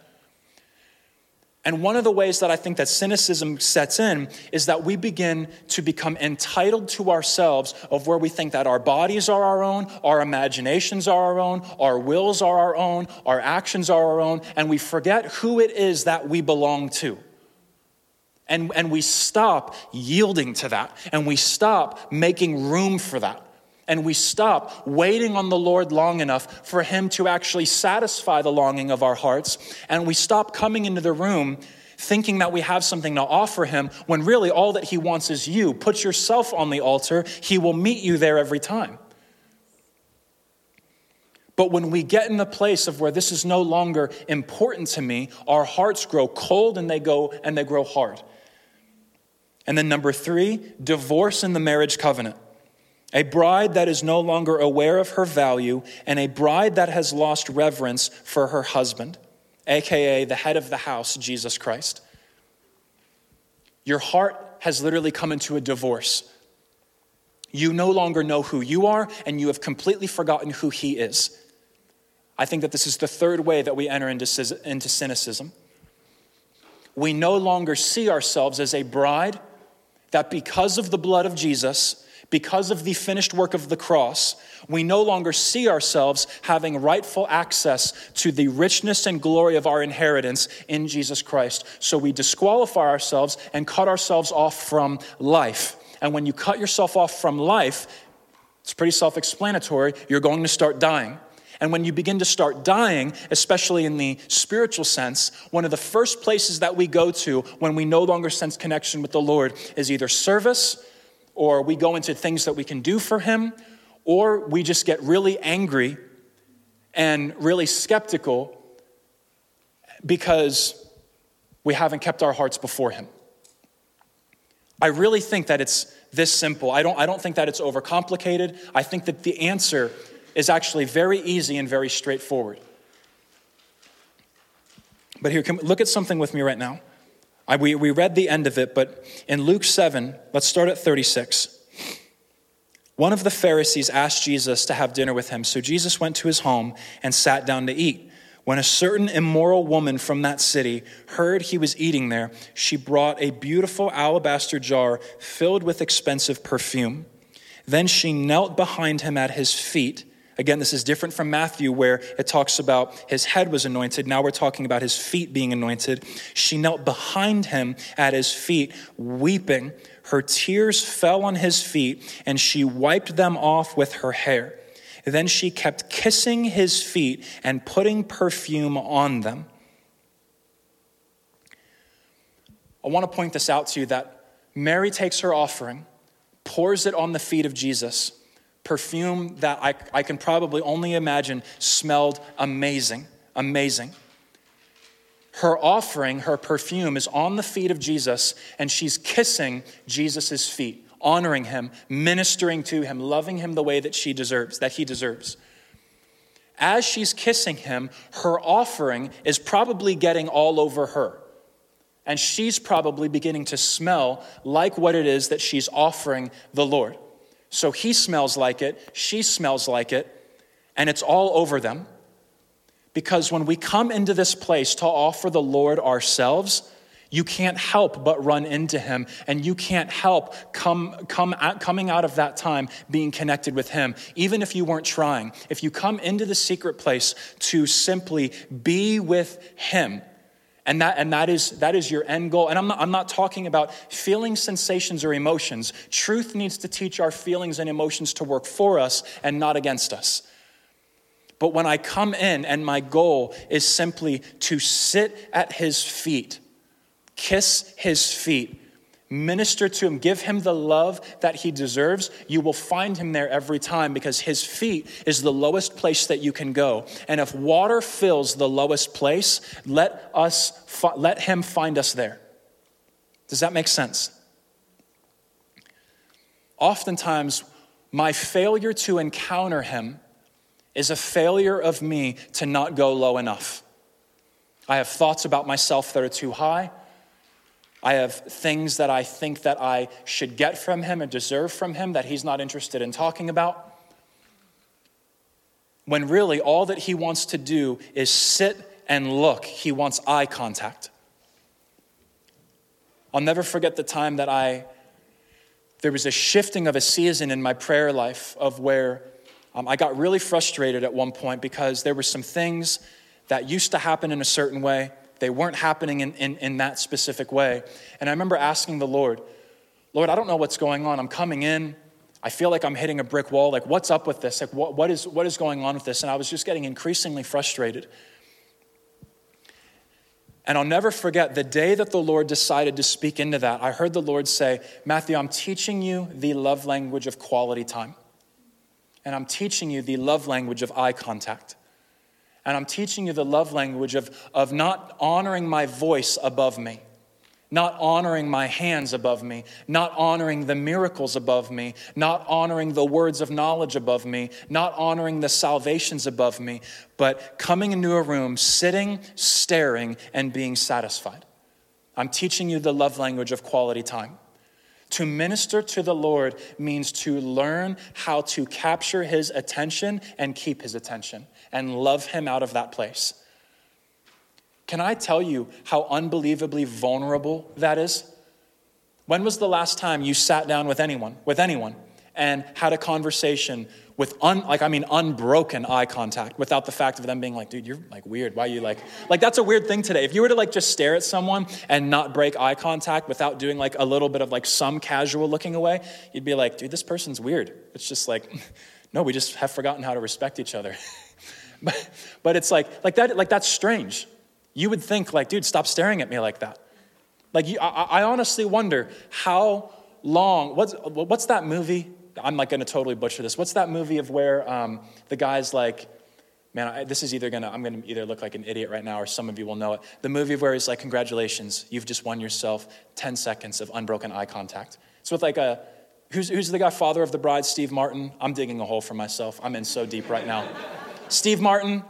[1.63, 4.97] And one of the ways that I think that cynicism sets in is that we
[4.97, 9.63] begin to become entitled to ourselves of where we think that our bodies are our
[9.63, 14.19] own, our imaginations are our own, our wills are our own, our actions are our
[14.19, 17.17] own, and we forget who it is that we belong to.
[18.49, 23.45] And, and we stop yielding to that, and we stop making room for that.
[23.87, 28.51] And we stop waiting on the Lord long enough for Him to actually satisfy the
[28.51, 29.57] longing of our hearts.
[29.87, 31.57] And we stop coming into the room
[31.97, 35.47] thinking that we have something to offer Him when really all that He wants is
[35.47, 35.73] you.
[35.73, 38.99] Put yourself on the altar, He will meet you there every time.
[41.55, 45.01] But when we get in the place of where this is no longer important to
[45.01, 48.21] me, our hearts grow cold and they go and they grow hard.
[49.69, 52.35] And then number three, divorce in the marriage covenant.
[53.13, 57.13] A bride that is no longer aware of her value, and a bride that has
[57.13, 59.19] lost reverence for her husband,
[59.67, 62.01] aka the head of the house, Jesus Christ.
[63.85, 66.27] Your heart has literally come into a divorce.
[67.51, 71.37] You no longer know who you are, and you have completely forgotten who he is.
[72.39, 75.51] I think that this is the third way that we enter into, cynicism.
[76.95, 79.39] We no longer see ourselves as a bride
[80.11, 84.35] that because of the blood of Jesus, because of the finished work of the cross,
[84.67, 89.81] we no longer see ourselves having rightful access to the richness and glory of our
[89.81, 91.65] inheritance in Jesus Christ.
[91.79, 95.75] So we disqualify ourselves and cut ourselves off from life.
[96.01, 97.87] And when you cut yourself off from life,
[98.61, 101.17] it's pretty self explanatory, you're going to start dying.
[101.61, 105.77] And when you begin to start dying, especially in the spiritual sense, one of the
[105.77, 109.53] first places that we go to when we no longer sense connection with the Lord
[109.75, 110.83] is either service,
[111.35, 113.53] or we go into things that we can do for Him,
[114.05, 115.97] or we just get really angry
[116.93, 118.55] and really skeptical
[120.05, 120.87] because
[121.65, 123.07] we haven't kept our hearts before Him.
[124.81, 126.71] I really think that it's this simple.
[126.71, 128.57] I don't, I don't think that it's overcomplicated.
[128.73, 129.91] I think that the answer
[130.39, 132.59] is actually very easy and very straightforward.
[135.21, 136.79] But here, look at something with me right now.
[137.47, 140.77] I, we, we read the end of it, but in Luke 7, let's start at
[140.77, 141.57] 36.
[142.95, 146.27] One of the Pharisees asked Jesus to have dinner with him, so Jesus went to
[146.27, 148.09] his home and sat down to eat.
[148.43, 153.21] When a certain immoral woman from that city heard he was eating there, she brought
[153.21, 157.05] a beautiful alabaster jar filled with expensive perfume.
[157.67, 160.03] Then she knelt behind him at his feet.
[160.39, 164.07] Again, this is different from Matthew, where it talks about his head was anointed.
[164.07, 166.05] Now we're talking about his feet being anointed.
[166.33, 169.73] She knelt behind him at his feet, weeping.
[170.05, 174.57] Her tears fell on his feet, and she wiped them off with her hair.
[175.03, 179.45] Then she kept kissing his feet and putting perfume on them.
[182.81, 184.23] I want to point this out to you that
[184.55, 185.85] Mary takes her offering,
[186.45, 188.13] pours it on the feet of Jesus,
[188.69, 193.93] perfume that I, I can probably only imagine smelled amazing, amazing.
[195.41, 200.85] Her offering, her perfume, is on the feet of Jesus, and she's kissing Jesus' feet
[201.01, 205.37] honoring him, ministering to him, loving him the way that she deserves, that he deserves.
[206.59, 207.89] As she's kissing him,
[208.21, 211.19] her offering is probably getting all over her.
[212.05, 216.97] And she's probably beginning to smell like what it is that she's offering the Lord.
[217.49, 220.07] So he smells like it, she smells like it,
[220.75, 221.87] and it's all over them.
[222.93, 226.69] Because when we come into this place to offer the Lord ourselves,
[227.11, 232.05] you can't help but run into him, and you can't help come, come coming out
[232.05, 235.31] of that time being connected with him, even if you weren't trying.
[235.49, 238.31] If you come into the secret place to simply
[238.63, 240.01] be with him,
[240.69, 242.47] and that, and that, is, that is your end goal.
[242.47, 245.73] And I'm not, I'm not talking about feelings, sensations, or emotions.
[245.89, 249.93] Truth needs to teach our feelings and emotions to work for us and not against
[249.93, 250.21] us.
[251.39, 256.39] But when I come in and my goal is simply to sit at his feet,
[257.15, 258.58] kiss his feet,
[259.09, 263.29] minister to him, give him the love that he deserves, you will find him there
[263.29, 266.85] every time because his feet is the lowest place that you can go.
[267.07, 270.53] And if water fills the lowest place, let us
[270.95, 272.19] let him find us there.
[273.27, 274.11] Does that make sense?
[276.57, 277.43] Oftentimes,
[277.91, 279.99] my failure to encounter him
[280.75, 283.63] is a failure of me to not go low enough.
[284.67, 286.69] I have thoughts about myself that are too high.
[287.81, 291.73] I have things that I think that I should get from him and deserve from
[291.73, 293.73] him that he's not interested in talking about.
[295.85, 299.45] When really all that he wants to do is sit and look.
[299.45, 300.89] He wants eye contact.
[303.13, 304.65] I'll never forget the time that I
[305.81, 309.01] there was a shifting of a season in my prayer life of where
[309.55, 312.79] um, I got really frustrated at one point because there were some things
[313.29, 316.79] that used to happen in a certain way they weren't happening in, in, in that
[316.79, 317.63] specific way.
[317.99, 319.21] And I remember asking the Lord,
[319.93, 320.99] Lord, I don't know what's going on.
[320.99, 321.75] I'm coming in.
[322.21, 323.51] I feel like I'm hitting a brick wall.
[323.51, 324.41] Like, what's up with this?
[324.41, 326.03] Like, what, what, is, what is going on with this?
[326.03, 327.87] And I was just getting increasingly frustrated.
[330.45, 333.61] And I'll never forget the day that the Lord decided to speak into that.
[333.61, 337.95] I heard the Lord say, Matthew, I'm teaching you the love language of quality time.
[339.05, 341.55] And I'm teaching you the love language of eye contact.
[342.49, 346.79] And I'm teaching you the love language of, of not honoring my voice above me,
[347.51, 352.83] not honoring my hands above me, not honoring the miracles above me, not honoring the
[352.83, 356.61] words of knowledge above me, not honoring the salvations above me,
[356.97, 361.25] but coming into a room, sitting, staring, and being satisfied.
[361.95, 364.17] I'm teaching you the love language of quality time.
[364.89, 370.63] To minister to the Lord means to learn how to capture his attention and keep
[370.63, 373.13] his attention and love him out of that place.
[374.67, 378.03] Can I tell you how unbelievably vulnerable that is?
[379.07, 381.75] When was the last time you sat down with anyone, with anyone,
[382.15, 386.99] and had a conversation with un, like I mean unbroken eye contact without the fact
[386.99, 388.35] of them being like, dude, you're like weird.
[388.35, 388.77] Why are you like
[389.09, 390.05] like that's a weird thing today.
[390.05, 393.39] If you were to like just stare at someone and not break eye contact without
[393.39, 395.81] doing like a little bit of like some casual looking away,
[396.13, 397.51] you'd be like, dude, this person's weird.
[397.73, 398.31] It's just like,
[398.93, 400.75] no, we just have forgotten how to respect each other.
[401.63, 401.89] but,
[402.23, 404.07] but it's like like that like that's strange.
[404.53, 406.59] You would think like, dude, stop staring at me like that.
[407.33, 409.71] Like you, I, I honestly wonder how
[410.03, 410.55] long.
[410.55, 411.89] What's what's that movie?
[412.21, 413.37] I'm like going to totally butcher this.
[413.37, 415.87] What's that movie of where um, the guy's like,
[416.53, 418.99] man, I, this is either gonna, I'm gonna either look like an idiot right now
[418.99, 419.81] or some of you will know it.
[420.01, 424.25] The movie where he's like, congratulations, you've just won yourself 10 seconds of unbroken eye
[424.25, 424.77] contact.
[425.01, 425.61] It's with like a,
[426.11, 428.11] who's, who's the guy, father of the bride, Steve Martin?
[428.19, 429.39] I'm digging a hole for myself.
[429.43, 430.47] I'm in so deep right now.
[431.09, 431.83] Steve Martin,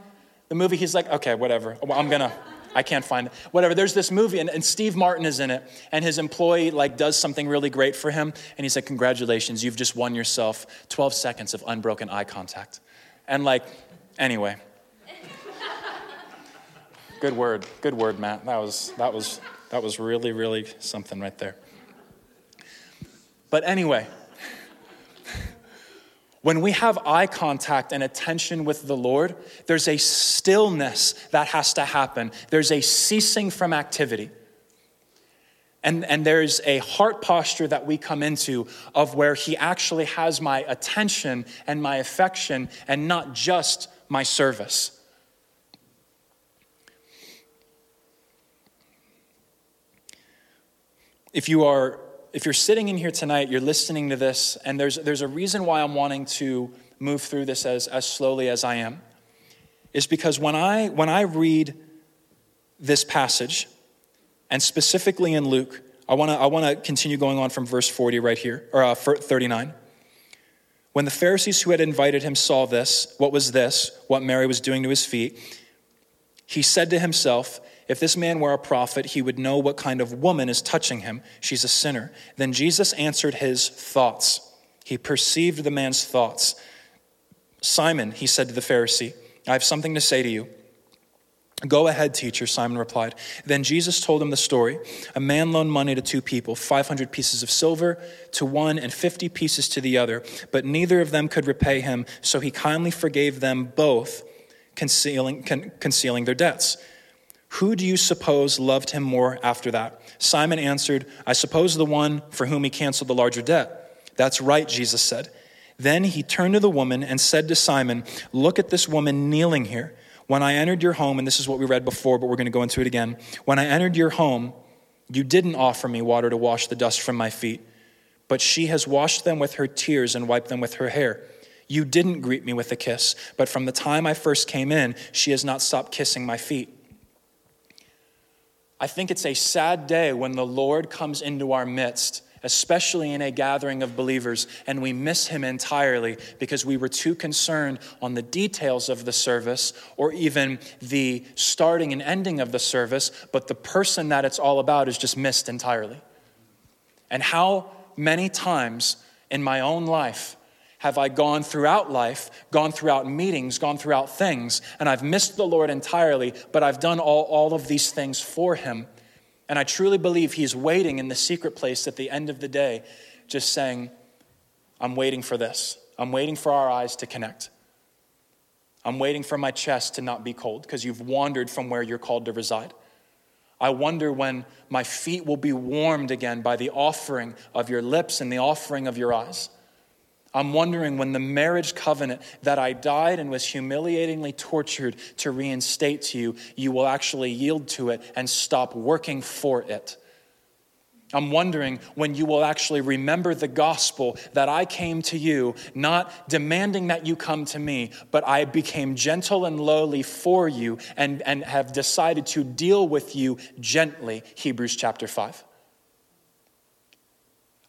[0.47, 1.77] the movie, he's like, okay, whatever.
[1.81, 2.33] I'm gonna,
[2.73, 3.33] I can't find it.
[3.51, 3.75] Whatever.
[3.75, 7.17] There's this movie, and, and, Steve Martin is in it, and his employee like does
[7.17, 11.53] something really great for him, and he's like, "Congratulations, you've just won yourself 12 seconds
[11.53, 12.79] of unbroken eye contact."
[13.27, 13.63] And like,
[14.17, 14.55] anyway,
[17.21, 18.45] good word, good word, Matt.
[18.45, 21.55] That was that was that was really really something right there.
[23.49, 24.07] But anyway.
[26.41, 29.35] When we have eye contact and attention with the Lord,
[29.65, 32.31] there's a stillness that has to happen.
[32.49, 34.31] There's a ceasing from activity.
[35.83, 40.39] And, and there's a heart posture that we come into of where He actually has
[40.41, 44.99] my attention and my affection and not just my service.
[51.31, 51.99] If you are
[52.33, 55.65] if you're sitting in here tonight, you're listening to this, and there's, there's a reason
[55.65, 59.01] why I'm wanting to move through this as, as slowly as I am,
[59.93, 61.73] is because when I, when I read
[62.79, 63.67] this passage,
[64.49, 68.19] and specifically in Luke, I want to I wanna continue going on from verse 40
[68.19, 69.73] right here, or uh, 39.
[70.93, 74.59] When the Pharisees who had invited him saw this, what was this, what Mary was
[74.59, 75.37] doing to his feet,
[76.45, 77.59] he said to himself,
[77.89, 81.01] if this man were a prophet, he would know what kind of woman is touching
[81.01, 81.23] him.
[81.41, 82.11] She's a sinner.
[82.37, 84.41] Then Jesus answered his thoughts.
[84.85, 86.53] He perceived the man's thoughts.
[87.61, 89.13] Simon, he said to the Pharisee,
[89.47, 90.47] I have something to say to you.
[91.67, 93.15] Go ahead, teacher, Simon replied.
[93.43, 94.79] Then Jesus told him the story.
[95.15, 98.01] A man loaned money to two people, 500 pieces of silver
[98.33, 102.05] to one and 50 pieces to the other, but neither of them could repay him,
[102.21, 104.23] so he kindly forgave them both,
[104.75, 106.77] concealing, con- concealing their debts.
[107.53, 110.01] Who do you suppose loved him more after that?
[110.19, 114.13] Simon answered, I suppose the one for whom he canceled the larger debt.
[114.17, 115.29] That's right, Jesus said.
[115.77, 119.65] Then he turned to the woman and said to Simon, Look at this woman kneeling
[119.65, 119.95] here.
[120.27, 122.45] When I entered your home, and this is what we read before, but we're going
[122.45, 123.17] to go into it again.
[123.45, 124.53] When I entered your home,
[125.11, 127.61] you didn't offer me water to wash the dust from my feet,
[128.27, 131.23] but she has washed them with her tears and wiped them with her hair.
[131.67, 134.95] You didn't greet me with a kiss, but from the time I first came in,
[135.11, 136.78] she has not stopped kissing my feet.
[138.79, 143.21] I think it's a sad day when the Lord comes into our midst, especially in
[143.21, 148.13] a gathering of believers, and we miss him entirely because we were too concerned on
[148.13, 153.47] the details of the service or even the starting and ending of the service, but
[153.47, 155.99] the person that it's all about is just missed entirely.
[157.09, 158.97] And how many times
[159.29, 160.37] in my own life
[160.79, 165.45] have I gone throughout life, gone throughout meetings, gone throughout things, and I've missed the
[165.45, 168.87] Lord entirely, but I've done all, all of these things for Him.
[169.49, 172.47] And I truly believe He's waiting in the secret place at the end of the
[172.47, 172.83] day,
[173.27, 173.91] just saying,
[174.79, 175.77] I'm waiting for this.
[175.97, 177.49] I'm waiting for our eyes to connect.
[178.85, 181.97] I'm waiting for my chest to not be cold because you've wandered from where you're
[181.97, 182.73] called to reside.
[183.59, 188.21] I wonder when my feet will be warmed again by the offering of your lips
[188.21, 189.49] and the offering of your eyes.
[190.33, 196.03] I'm wondering when the marriage covenant that I died and was humiliatingly tortured to reinstate
[196.03, 199.97] to you, you will actually yield to it and stop working for it.
[201.11, 206.29] I'm wondering when you will actually remember the gospel that I came to you, not
[206.29, 211.23] demanding that you come to me, but I became gentle and lowly for you and,
[211.23, 214.21] and have decided to deal with you gently.
[214.35, 215.43] Hebrews chapter 5.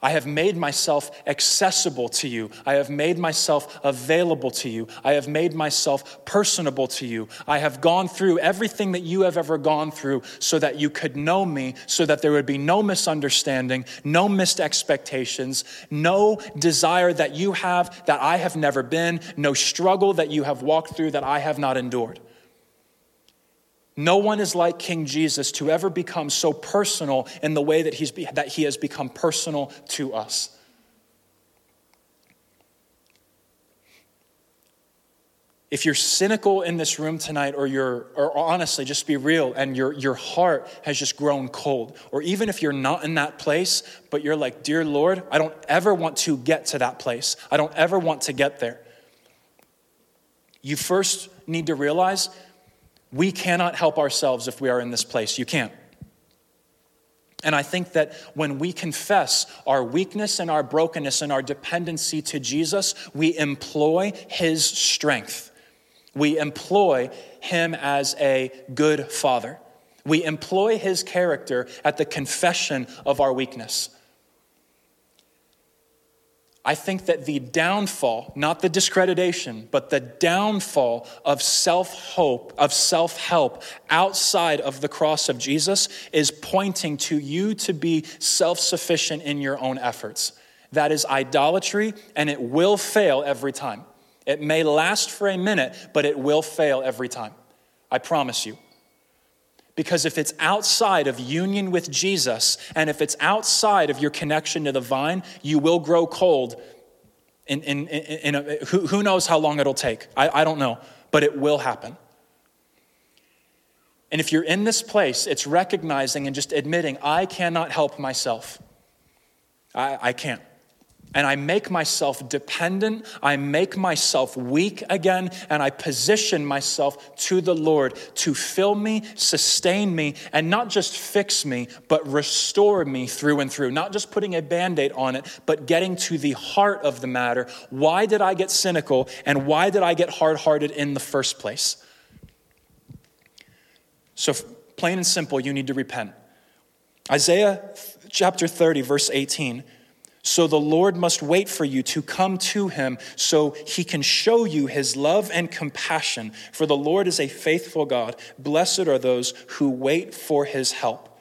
[0.02, 2.50] I have made myself accessible to you.
[2.64, 4.88] I have made myself available to you.
[5.04, 7.28] I have made myself personable to you.
[7.46, 11.16] I have gone through everything that you have ever gone through so that you could
[11.16, 17.34] know me, so that there would be no misunderstanding, no missed expectations, no desire that
[17.34, 21.24] you have that I have never been, no struggle that you have walked through that
[21.24, 22.20] I have not endured.
[24.00, 27.92] No one is like King Jesus to ever become so personal in the way that,
[27.92, 30.56] he's, that he has become personal to us.
[35.70, 39.76] If you're cynical in this room tonight, or you're, or honestly, just be real, and
[39.76, 43.82] your, your heart has just grown cold, or even if you're not in that place,
[44.08, 47.36] but you're like, Dear Lord, I don't ever want to get to that place.
[47.50, 48.80] I don't ever want to get there.
[50.62, 52.30] You first need to realize
[53.12, 55.38] we cannot help ourselves if we are in this place.
[55.38, 55.72] You can't.
[57.42, 62.20] And I think that when we confess our weakness and our brokenness and our dependency
[62.22, 65.50] to Jesus, we employ his strength.
[66.14, 69.58] We employ him as a good father.
[70.04, 73.90] We employ his character at the confession of our weakness.
[76.64, 82.72] I think that the downfall, not the discreditation, but the downfall of self hope, of
[82.74, 88.58] self help outside of the cross of Jesus is pointing to you to be self
[88.58, 90.32] sufficient in your own efforts.
[90.72, 93.84] That is idolatry, and it will fail every time.
[94.26, 97.32] It may last for a minute, but it will fail every time.
[97.90, 98.58] I promise you.
[99.80, 104.64] Because if it's outside of union with Jesus and if it's outside of your connection
[104.64, 106.60] to the vine, you will grow cold.
[107.46, 110.06] In, in, in, in a, who, who, knows how long it'll take?
[110.14, 110.76] I, I don't know,
[111.10, 111.96] but it will happen.
[114.12, 118.60] And if you're in this place, it's recognizing and just admitting, I cannot help myself.
[119.74, 120.42] I, I can't
[121.14, 127.40] and I make myself dependent, I make myself weak again, and I position myself to
[127.40, 133.06] the Lord to fill me, sustain me, and not just fix me, but restore me
[133.06, 133.72] through and through.
[133.72, 137.08] Not just putting a band aid on it, but getting to the heart of the
[137.08, 137.48] matter.
[137.70, 141.40] Why did I get cynical, and why did I get hard hearted in the first
[141.40, 141.84] place?
[144.14, 144.32] So,
[144.76, 146.12] plain and simple, you need to repent.
[147.10, 147.70] Isaiah
[148.10, 149.64] chapter 30, verse 18
[150.22, 154.44] so the Lord must wait for you to come to him so he can show
[154.44, 156.32] you his love and compassion.
[156.52, 158.16] For the Lord is a faithful God.
[158.38, 161.20] Blessed are those who wait for his help.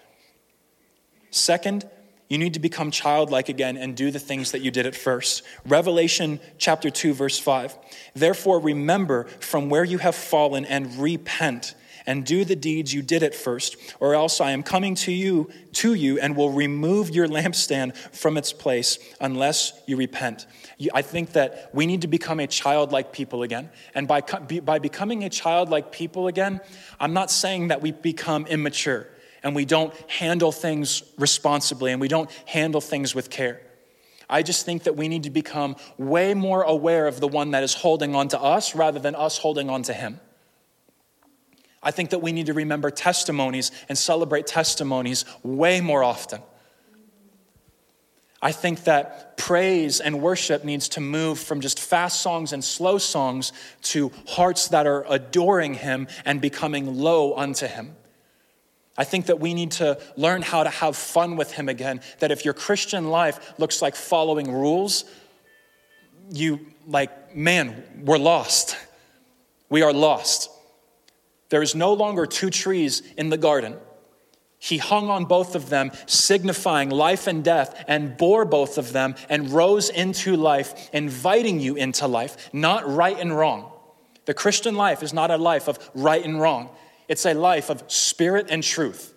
[1.32, 1.90] Second,
[2.28, 5.44] you need to become childlike again and do the things that you did at first.
[5.66, 7.78] Revelation chapter 2 verse 5.
[8.14, 11.74] Therefore remember from where you have fallen and repent
[12.06, 15.50] and do the deeds you did at first, or else I am coming to you
[15.74, 20.48] to you and will remove your lampstand from its place unless you repent.
[20.94, 23.70] I think that we need to become a childlike people again.
[23.94, 26.62] And by, by becoming a childlike people again,
[27.00, 29.08] I'm not saying that we become immature
[29.44, 33.62] and we don't handle things responsibly and we don't handle things with care.
[34.30, 37.64] I just think that we need to become way more aware of the one that
[37.64, 40.20] is holding on to us rather than us holding on to him.
[41.82, 46.42] I think that we need to remember testimonies and celebrate testimonies way more often.
[48.42, 52.98] I think that praise and worship needs to move from just fast songs and slow
[52.98, 53.52] songs
[53.84, 57.96] to hearts that are adoring Him and becoming low unto Him.
[58.98, 62.02] I think that we need to learn how to have fun with Him again.
[62.20, 65.04] That if your Christian life looks like following rules,
[66.32, 68.78] you, like, man, we're lost.
[69.70, 70.50] We are lost.
[71.50, 73.78] There is no longer two trees in the garden.
[74.60, 79.16] He hung on both of them, signifying life and death, and bore both of them
[79.30, 83.72] and rose into life, inviting you into life, not right and wrong.
[84.26, 86.70] The Christian life is not a life of right and wrong,
[87.08, 89.16] it's a life of spirit and truth.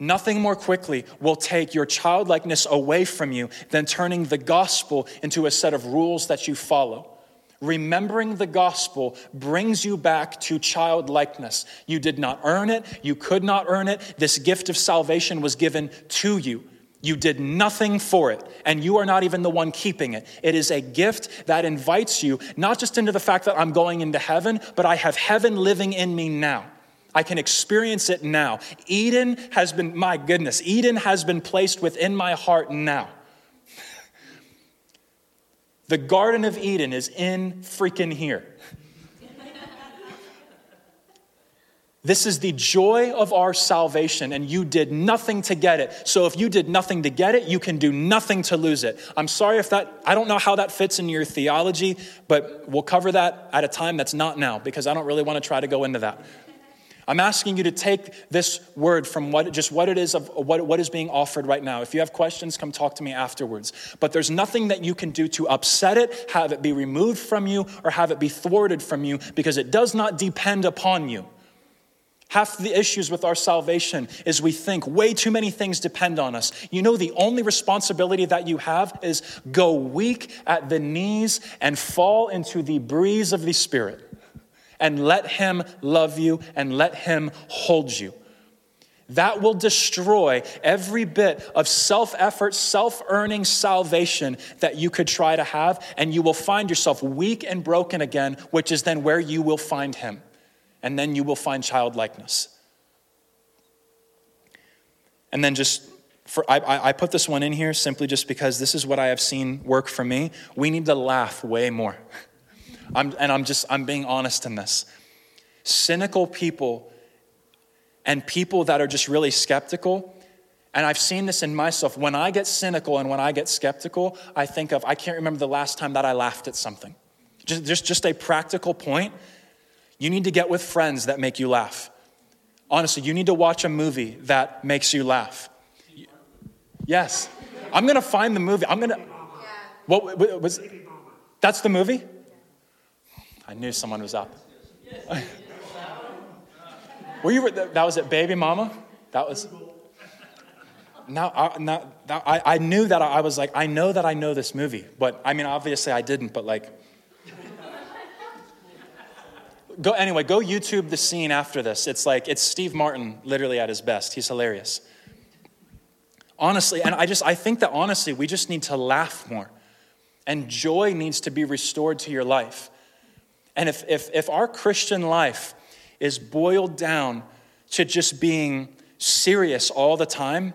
[0.00, 5.46] Nothing more quickly will take your childlikeness away from you than turning the gospel into
[5.46, 7.17] a set of rules that you follow.
[7.60, 11.64] Remembering the gospel brings you back to childlikeness.
[11.86, 14.14] You did not earn it, you could not earn it.
[14.16, 16.64] This gift of salvation was given to you.
[17.00, 20.26] You did nothing for it, and you are not even the one keeping it.
[20.42, 24.00] It is a gift that invites you not just into the fact that I'm going
[24.00, 26.64] into heaven, but I have heaven living in me now.
[27.14, 28.60] I can experience it now.
[28.86, 33.08] Eden has been, my goodness, Eden has been placed within my heart now.
[35.88, 38.44] The Garden of Eden is in freaking here.
[42.04, 46.08] This is the joy of our salvation, and you did nothing to get it.
[46.08, 48.98] So, if you did nothing to get it, you can do nothing to lose it.
[49.16, 52.84] I'm sorry if that, I don't know how that fits in your theology, but we'll
[52.84, 55.60] cover that at a time that's not now because I don't really want to try
[55.60, 56.24] to go into that.
[57.08, 60.64] I'm asking you to take this word from what, just what it is of what,
[60.66, 61.80] what is being offered right now.
[61.80, 63.72] If you have questions, come talk to me afterwards.
[63.98, 67.46] But there's nothing that you can do to upset it, have it be removed from
[67.46, 71.26] you, or have it be thwarted from you because it does not depend upon you.
[72.28, 76.34] Half the issues with our salvation is we think way too many things depend on
[76.34, 76.52] us.
[76.70, 81.78] You know, the only responsibility that you have is go weak at the knees and
[81.78, 84.04] fall into the breeze of the Spirit
[84.80, 88.12] and let Him love you and let Him hold you.
[89.10, 95.34] That will destroy every bit of self effort, self earning salvation that you could try
[95.34, 99.20] to have, and you will find yourself weak and broken again, which is then where
[99.20, 100.22] you will find Him.
[100.82, 102.54] And then you will find childlikeness.
[105.32, 105.88] And then just
[106.26, 109.06] for, I, I put this one in here simply just because this is what I
[109.06, 110.30] have seen work for me.
[110.54, 111.96] We need to laugh way more.
[112.94, 114.84] I'm, and I'm just, I'm being honest in this.
[115.64, 116.92] Cynical people
[118.04, 120.14] and people that are just really skeptical,
[120.72, 121.98] and I've seen this in myself.
[121.98, 125.38] When I get cynical and when I get skeptical, I think of, I can't remember
[125.38, 126.94] the last time that I laughed at something.
[127.44, 129.12] Just, just, just a practical point.
[129.98, 131.90] You need to get with friends that make you laugh.
[132.70, 135.48] Honestly, you need to watch a movie that makes you laugh.
[136.86, 137.28] Yes.
[137.72, 138.66] I'm going to find the movie.
[138.66, 139.00] I'm going to.
[139.86, 140.60] What was.
[141.40, 142.04] That's the movie?
[143.48, 144.32] I knew someone was up.
[147.24, 147.50] Were you.
[147.50, 148.70] That was it, Baby Mama?
[149.12, 149.48] That was.
[151.08, 154.12] Now, I, now, now I, I knew that I was like, I know that I
[154.12, 156.70] know this movie, but I mean, obviously I didn't, but like,
[159.80, 163.68] go anyway go youtube the scene after this it's like it's steve martin literally at
[163.68, 164.80] his best he's hilarious
[166.36, 169.48] honestly and i just i think that honestly we just need to laugh more
[170.26, 172.70] and joy needs to be restored to your life
[173.58, 175.54] and if if, if our christian life
[176.00, 177.22] is boiled down
[177.70, 180.54] to just being serious all the time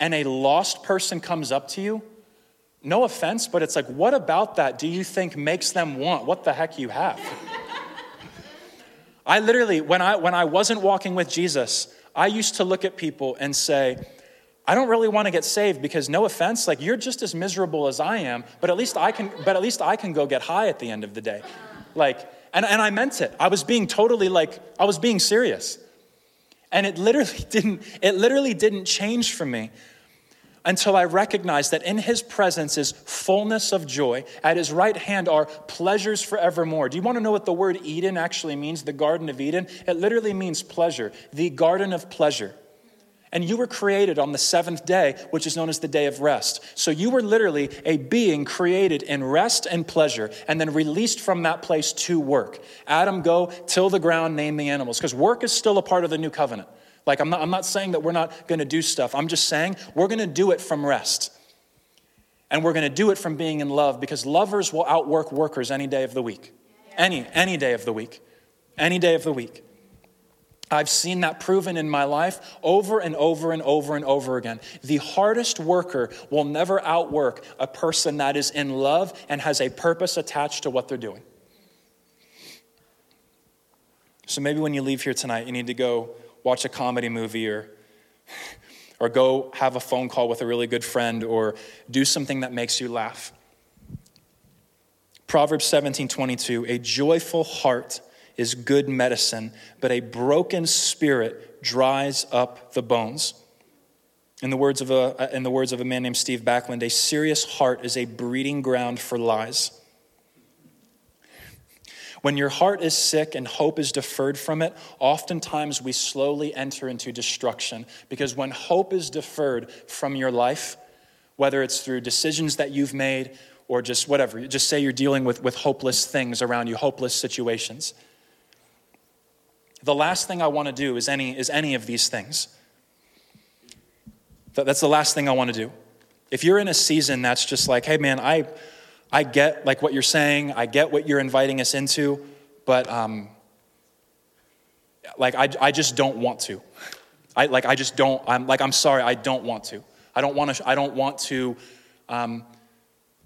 [0.00, 2.02] and a lost person comes up to you
[2.82, 6.24] no offense but it's like what about that do you think makes them want?
[6.24, 7.20] What the heck you have?
[9.26, 12.96] I literally, when I, when I wasn't walking with Jesus, I used to look at
[12.96, 14.04] people and say,
[14.70, 17.88] I don't really want to get saved because no offense, like you're just as miserable
[17.88, 20.42] as I am, but at least I can, but at least I can go get
[20.42, 21.42] high at the end of the day.
[21.96, 22.20] Like,
[22.54, 23.34] and, and I meant it.
[23.40, 25.76] I was being totally like, I was being serious.
[26.70, 29.72] And it literally didn't, it literally didn't change for me
[30.64, 34.24] until I recognized that in his presence is fullness of joy.
[34.44, 36.88] At his right hand are pleasures forevermore.
[36.88, 38.84] Do you want to know what the word Eden actually means?
[38.84, 39.66] The Garden of Eden?
[39.88, 42.54] It literally means pleasure, the garden of pleasure.
[43.32, 46.20] And you were created on the seventh day, which is known as the day of
[46.20, 46.64] rest.
[46.74, 51.44] So you were literally a being created in rest and pleasure, and then released from
[51.44, 52.58] that place to work.
[52.88, 56.10] Adam, go till the ground, name the animals, because work is still a part of
[56.10, 56.68] the new covenant.
[57.06, 59.14] Like, I'm not, I'm not saying that we're not going to do stuff.
[59.14, 61.32] I'm just saying we're going to do it from rest.
[62.50, 65.70] And we're going to do it from being in love because lovers will outwork workers
[65.70, 66.52] any day of the week.
[66.96, 68.20] Any, any day of the week.
[68.76, 69.62] Any day of the week.
[70.70, 74.60] I've seen that proven in my life over and over and over and over again.
[74.82, 79.68] The hardest worker will never outwork a person that is in love and has a
[79.68, 81.22] purpose attached to what they're doing.
[84.26, 86.10] So maybe when you leave here tonight, you need to go
[86.44, 87.68] watch a comedy movie or
[89.00, 91.56] or go have a phone call with a really good friend or
[91.90, 93.32] do something that makes you laugh.
[95.26, 98.00] Proverbs 17:22 A joyful heart
[98.40, 103.34] is good medicine, but a broken spirit dries up the bones.
[104.42, 106.82] In the words of a, uh, in the words of a man named Steve Backlund,
[106.82, 109.72] a serious heart is a breeding ground for lies.
[112.22, 116.88] When your heart is sick and hope is deferred from it, oftentimes we slowly enter
[116.88, 117.84] into destruction.
[118.08, 120.78] Because when hope is deferred from your life,
[121.36, 123.38] whether it's through decisions that you've made
[123.68, 127.92] or just whatever, just say you're dealing with, with hopeless things around you, hopeless situations.
[129.82, 132.48] The last thing I want to do is any, is any of these things.
[134.54, 135.72] That's the last thing I want to do.
[136.30, 138.46] If you're in a season that's just like, hey man, I,
[139.12, 142.24] I get like what you're saying, I get what you're inviting us into,
[142.66, 143.28] but um,
[145.18, 146.60] like I, I just don't want to.
[147.36, 148.22] I like I just don't.
[148.26, 149.02] I'm like I'm sorry.
[149.02, 149.82] I don't want to.
[150.14, 150.68] I don't want to.
[150.68, 151.56] I don't want to
[152.08, 152.44] um,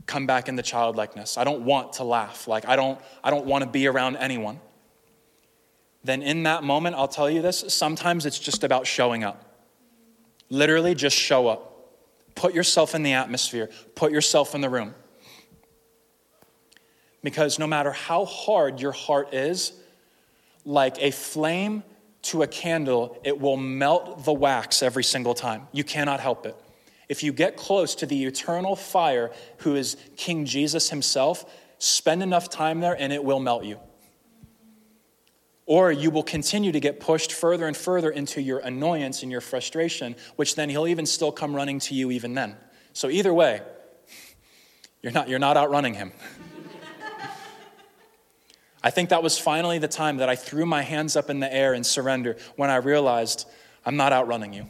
[0.06, 1.38] come back in the childlikeness.
[1.38, 2.46] I don't want to laugh.
[2.46, 3.00] Like I don't.
[3.22, 4.60] I don't want to be around anyone.
[6.04, 7.64] Then in that moment, I'll tell you this.
[7.68, 9.42] Sometimes it's just about showing up.
[10.50, 11.70] Literally, just show up.
[12.34, 13.70] Put yourself in the atmosphere.
[13.94, 14.94] Put yourself in the room.
[17.22, 19.72] Because no matter how hard your heart is,
[20.66, 21.82] like a flame
[22.22, 25.68] to a candle, it will melt the wax every single time.
[25.72, 26.56] You cannot help it.
[27.08, 32.50] If you get close to the eternal fire, who is King Jesus himself, spend enough
[32.50, 33.78] time there and it will melt you.
[35.66, 39.40] Or you will continue to get pushed further and further into your annoyance and your
[39.40, 42.56] frustration, which then he'll even still come running to you even then.
[42.92, 43.62] So either way,
[45.02, 46.12] you're not, you're not outrunning him.
[48.82, 51.52] I think that was finally the time that I threw my hands up in the
[51.52, 53.48] air and surrender when I realized
[53.86, 54.68] I'm not outrunning you.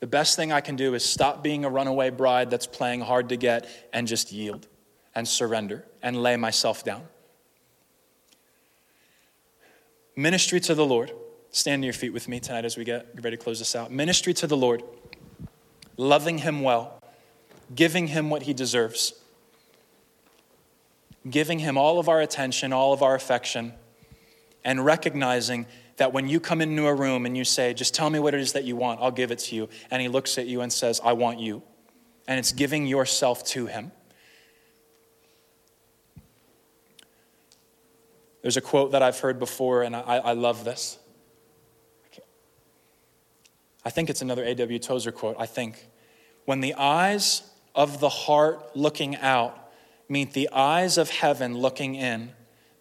[0.00, 3.30] The best thing I can do is stop being a runaway bride that's playing hard
[3.30, 4.68] to get and just yield
[5.14, 7.04] and surrender and lay myself down.
[10.16, 11.12] Ministry to the Lord.
[11.50, 13.90] Stand to your feet with me tonight as we get ready to close this out.
[13.90, 14.82] Ministry to the Lord,
[15.96, 17.02] loving Him well,
[17.74, 19.14] giving Him what He deserves
[21.28, 23.72] giving Him all of our attention, all of our affection,
[24.64, 28.18] and recognizing that when you come into a room and you say, Just tell me
[28.18, 29.68] what it is that you want, I'll give it to you.
[29.90, 31.62] And He looks at you and says, I want you.
[32.26, 33.92] And it's giving yourself to Him.
[38.42, 40.98] There's a quote that I've heard before, and I, I love this.
[43.84, 44.78] I think it's another A.W.
[44.78, 45.36] Tozer quote.
[45.38, 45.88] I think.
[46.44, 47.42] When the eyes
[47.74, 49.62] of the heart looking out
[50.12, 52.32] meet the eyes of heaven looking in,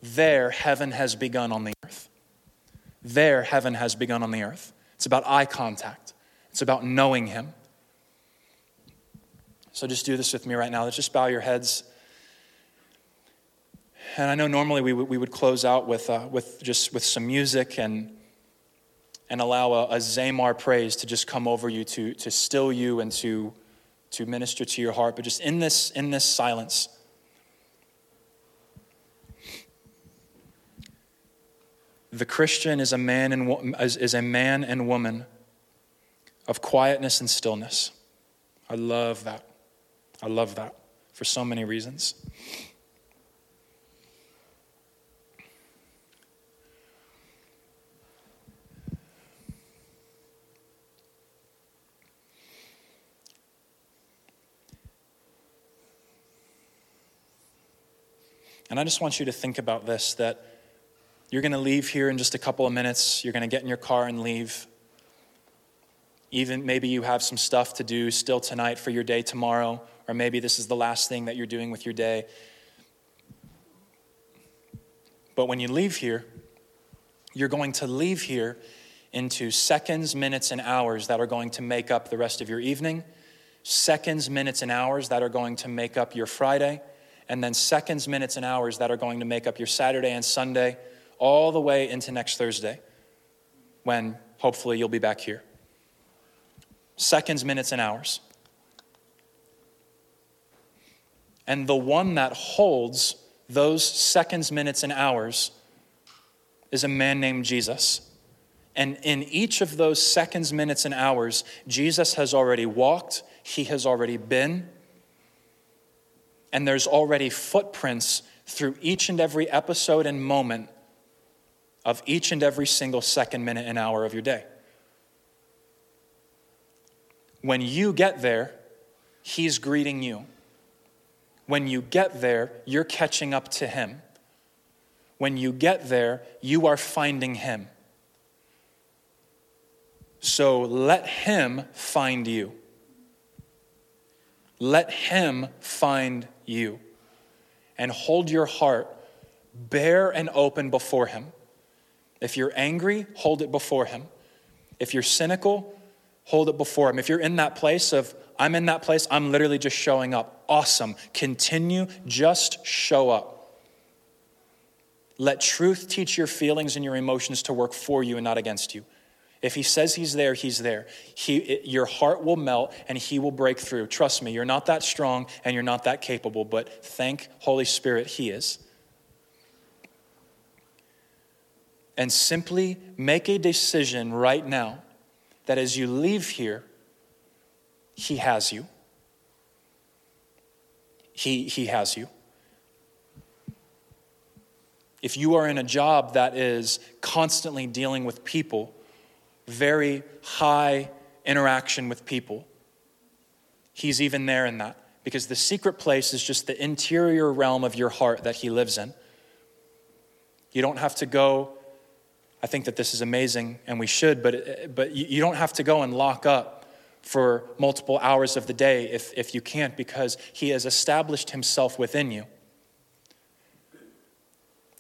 [0.01, 2.09] there heaven has begun on the earth.
[3.01, 4.73] There heaven has begun on the earth.
[4.95, 6.13] It's about eye contact,
[6.49, 7.53] it's about knowing Him.
[9.71, 10.83] So just do this with me right now.
[10.83, 11.83] Let's just bow your heads.
[14.17, 17.27] And I know normally we, we would close out with, uh, with just with some
[17.27, 18.15] music and,
[19.29, 22.99] and allow a, a Zamar praise to just come over you to, to still you
[22.99, 23.53] and to,
[24.11, 25.15] to minister to your heart.
[25.15, 26.89] But just in this, in this silence,
[32.11, 35.25] the Christian is a man and, is a man and woman
[36.47, 37.91] of quietness and stillness.
[38.69, 39.45] I love that.
[40.21, 40.75] I love that
[41.13, 42.15] for so many reasons.
[58.71, 60.45] And I just want you to think about this that
[61.29, 63.21] you're going to leave here in just a couple of minutes.
[63.21, 64.65] You're going to get in your car and leave.
[66.31, 70.13] Even maybe you have some stuff to do still tonight for your day tomorrow, or
[70.13, 72.23] maybe this is the last thing that you're doing with your day.
[75.35, 76.23] But when you leave here,
[77.33, 78.57] you're going to leave here
[79.11, 82.61] into seconds, minutes, and hours that are going to make up the rest of your
[82.61, 83.03] evening,
[83.63, 86.81] seconds, minutes, and hours that are going to make up your Friday,
[87.31, 90.23] and then seconds, minutes, and hours that are going to make up your Saturday and
[90.23, 90.77] Sunday,
[91.17, 92.81] all the way into next Thursday,
[93.83, 95.41] when hopefully you'll be back here.
[96.97, 98.19] Seconds, minutes, and hours.
[101.47, 103.15] And the one that holds
[103.47, 105.51] those seconds, minutes, and hours
[106.69, 108.11] is a man named Jesus.
[108.75, 113.85] And in each of those seconds, minutes, and hours, Jesus has already walked, he has
[113.85, 114.67] already been,
[116.51, 120.69] and there's already footprints through each and every episode and moment
[121.85, 124.43] of each and every single second, minute, and hour of your day.
[127.41, 128.53] When you get there,
[129.23, 130.25] He's greeting you.
[131.45, 134.01] When you get there, you're catching up to Him.
[135.17, 137.67] When you get there, you are finding Him.
[140.19, 142.53] So let Him find you.
[144.61, 146.79] Let Him find you.
[147.79, 148.95] And hold your heart
[149.55, 151.33] bare and open before Him.
[152.21, 154.03] If you're angry, hold it before Him.
[154.79, 155.73] If you're cynical,
[156.25, 156.99] hold it before Him.
[156.99, 160.45] If you're in that place of, I'm in that place, I'm literally just showing up.
[160.47, 160.95] Awesome.
[161.11, 163.59] Continue, just show up.
[165.17, 168.75] Let truth teach your feelings and your emotions to work for you and not against
[168.75, 168.85] you.
[169.41, 170.85] If he says he's there, he's there.
[171.15, 173.87] He, it, your heart will melt and he will break through.
[173.87, 178.07] Trust me, you're not that strong and you're not that capable, but thank Holy Spirit,
[178.07, 178.59] he is.
[181.97, 184.83] And simply make a decision right now
[185.47, 186.63] that as you leave here,
[187.95, 188.67] he has you.
[191.13, 192.07] He, he has you.
[195.01, 198.73] If you are in a job that is constantly dealing with people,
[199.51, 200.89] very high
[201.25, 202.47] interaction with people.
[203.73, 207.75] He's even there in that because the secret place is just the interior realm of
[207.75, 208.93] your heart that He lives in.
[210.51, 211.57] You don't have to go.
[212.43, 215.63] I think that this is amazing and we should, but, but you don't have to
[215.63, 216.65] go and lock up
[217.01, 221.79] for multiple hours of the day if, if you can't because He has established Himself
[221.79, 222.25] within you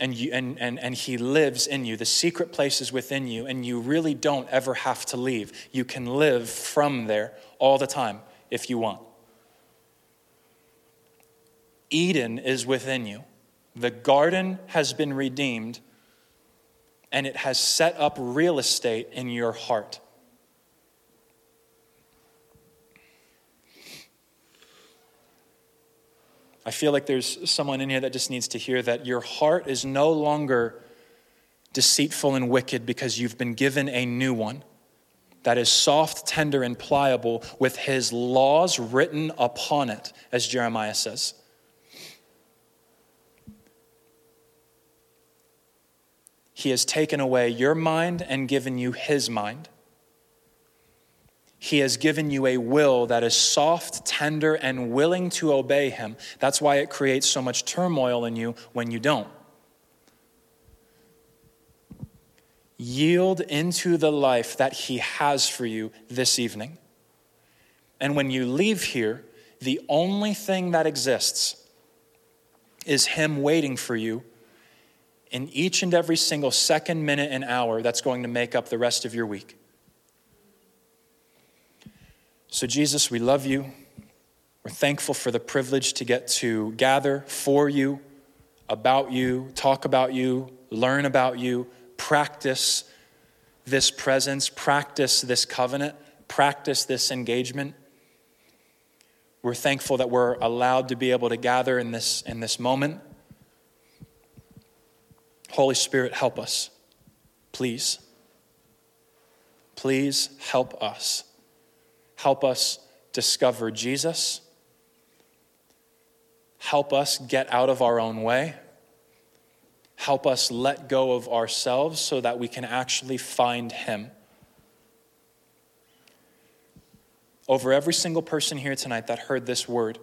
[0.01, 1.95] and, you, and, and, and He lives in you.
[1.95, 5.53] The secret place is within you, and you really don't ever have to leave.
[5.71, 8.99] You can live from there all the time if you want.
[11.91, 13.23] Eden is within you.
[13.75, 15.79] The garden has been redeemed,
[17.11, 19.99] and it has set up real estate in your heart.
[26.65, 29.67] I feel like there's someone in here that just needs to hear that your heart
[29.67, 30.81] is no longer
[31.73, 34.63] deceitful and wicked because you've been given a new one
[35.43, 41.33] that is soft, tender, and pliable with his laws written upon it, as Jeremiah says.
[46.53, 49.67] He has taken away your mind and given you his mind.
[51.63, 56.17] He has given you a will that is soft, tender, and willing to obey Him.
[56.39, 59.27] That's why it creates so much turmoil in you when you don't.
[62.77, 66.79] Yield into the life that He has for you this evening.
[67.99, 69.23] And when you leave here,
[69.59, 71.63] the only thing that exists
[72.87, 74.23] is Him waiting for you
[75.29, 78.79] in each and every single second, minute, and hour that's going to make up the
[78.79, 79.60] rest of your week.
[82.53, 83.71] So, Jesus, we love you.
[84.65, 88.01] We're thankful for the privilege to get to gather for you,
[88.67, 92.83] about you, talk about you, learn about you, practice
[93.63, 95.95] this presence, practice this covenant,
[96.27, 97.73] practice this engagement.
[99.41, 102.99] We're thankful that we're allowed to be able to gather in this, in this moment.
[105.51, 106.69] Holy Spirit, help us.
[107.53, 107.99] Please.
[109.77, 111.23] Please help us.
[112.21, 112.79] Help us
[113.13, 114.41] discover Jesus.
[116.57, 118.55] Help us get out of our own way.
[119.95, 124.11] Help us let go of ourselves so that we can actually find Him.
[127.51, 129.99] over every single person here tonight that heard this word.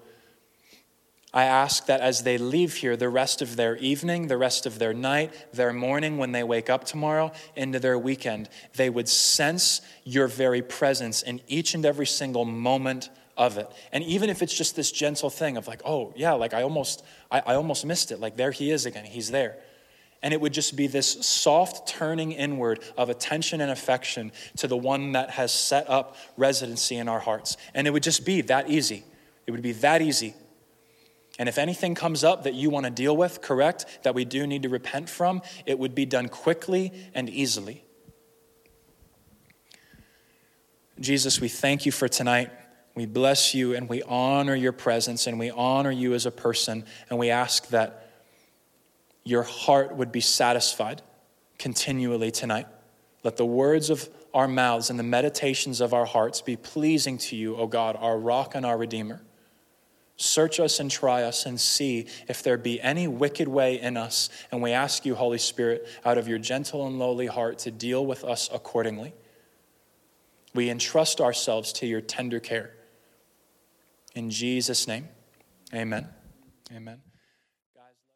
[1.33, 4.79] I ask that as they leave here, the rest of their evening, the rest of
[4.79, 9.83] their night, their morning, when they wake up tomorrow, into their weekend, they would sense
[10.05, 13.71] your very presence in each and every single moment of it.
[13.93, 17.05] And even if it's just this gentle thing of like, oh, yeah, like I almost,
[17.31, 18.21] I, I almost missed it.
[18.21, 19.59] Like there he is again, he's there.
[20.23, 24.77] And it would just be this soft turning inward of attention and affection to the
[24.77, 27.57] one that has set up residency in our hearts.
[27.75, 29.05] And it would just be that easy.
[29.47, 30.35] It would be that easy.
[31.39, 34.47] And if anything comes up that you want to deal with, correct, that we do
[34.47, 37.85] need to repent from, it would be done quickly and easily.
[40.99, 42.51] Jesus, we thank you for tonight.
[42.97, 46.85] We bless you and we honor your presence and we honor you as a person.
[47.09, 48.11] And we ask that
[49.23, 51.03] your heart would be satisfied
[51.59, 52.67] continually tonight.
[53.23, 57.37] Let the words of our mouths and the meditations of our hearts be pleasing to
[57.37, 59.23] you, O God, our rock and our redeemer.
[60.19, 64.29] Search us and try us and see if there be any wicked way in us.
[64.51, 68.05] And we ask you, Holy Spirit, out of your gentle and lowly heart to deal
[68.05, 69.15] with us accordingly.
[70.55, 72.75] We entrust ourselves to your tender care.
[74.17, 75.09] In Jesus' name,
[75.73, 76.09] amen.
[76.75, 77.08] Amen.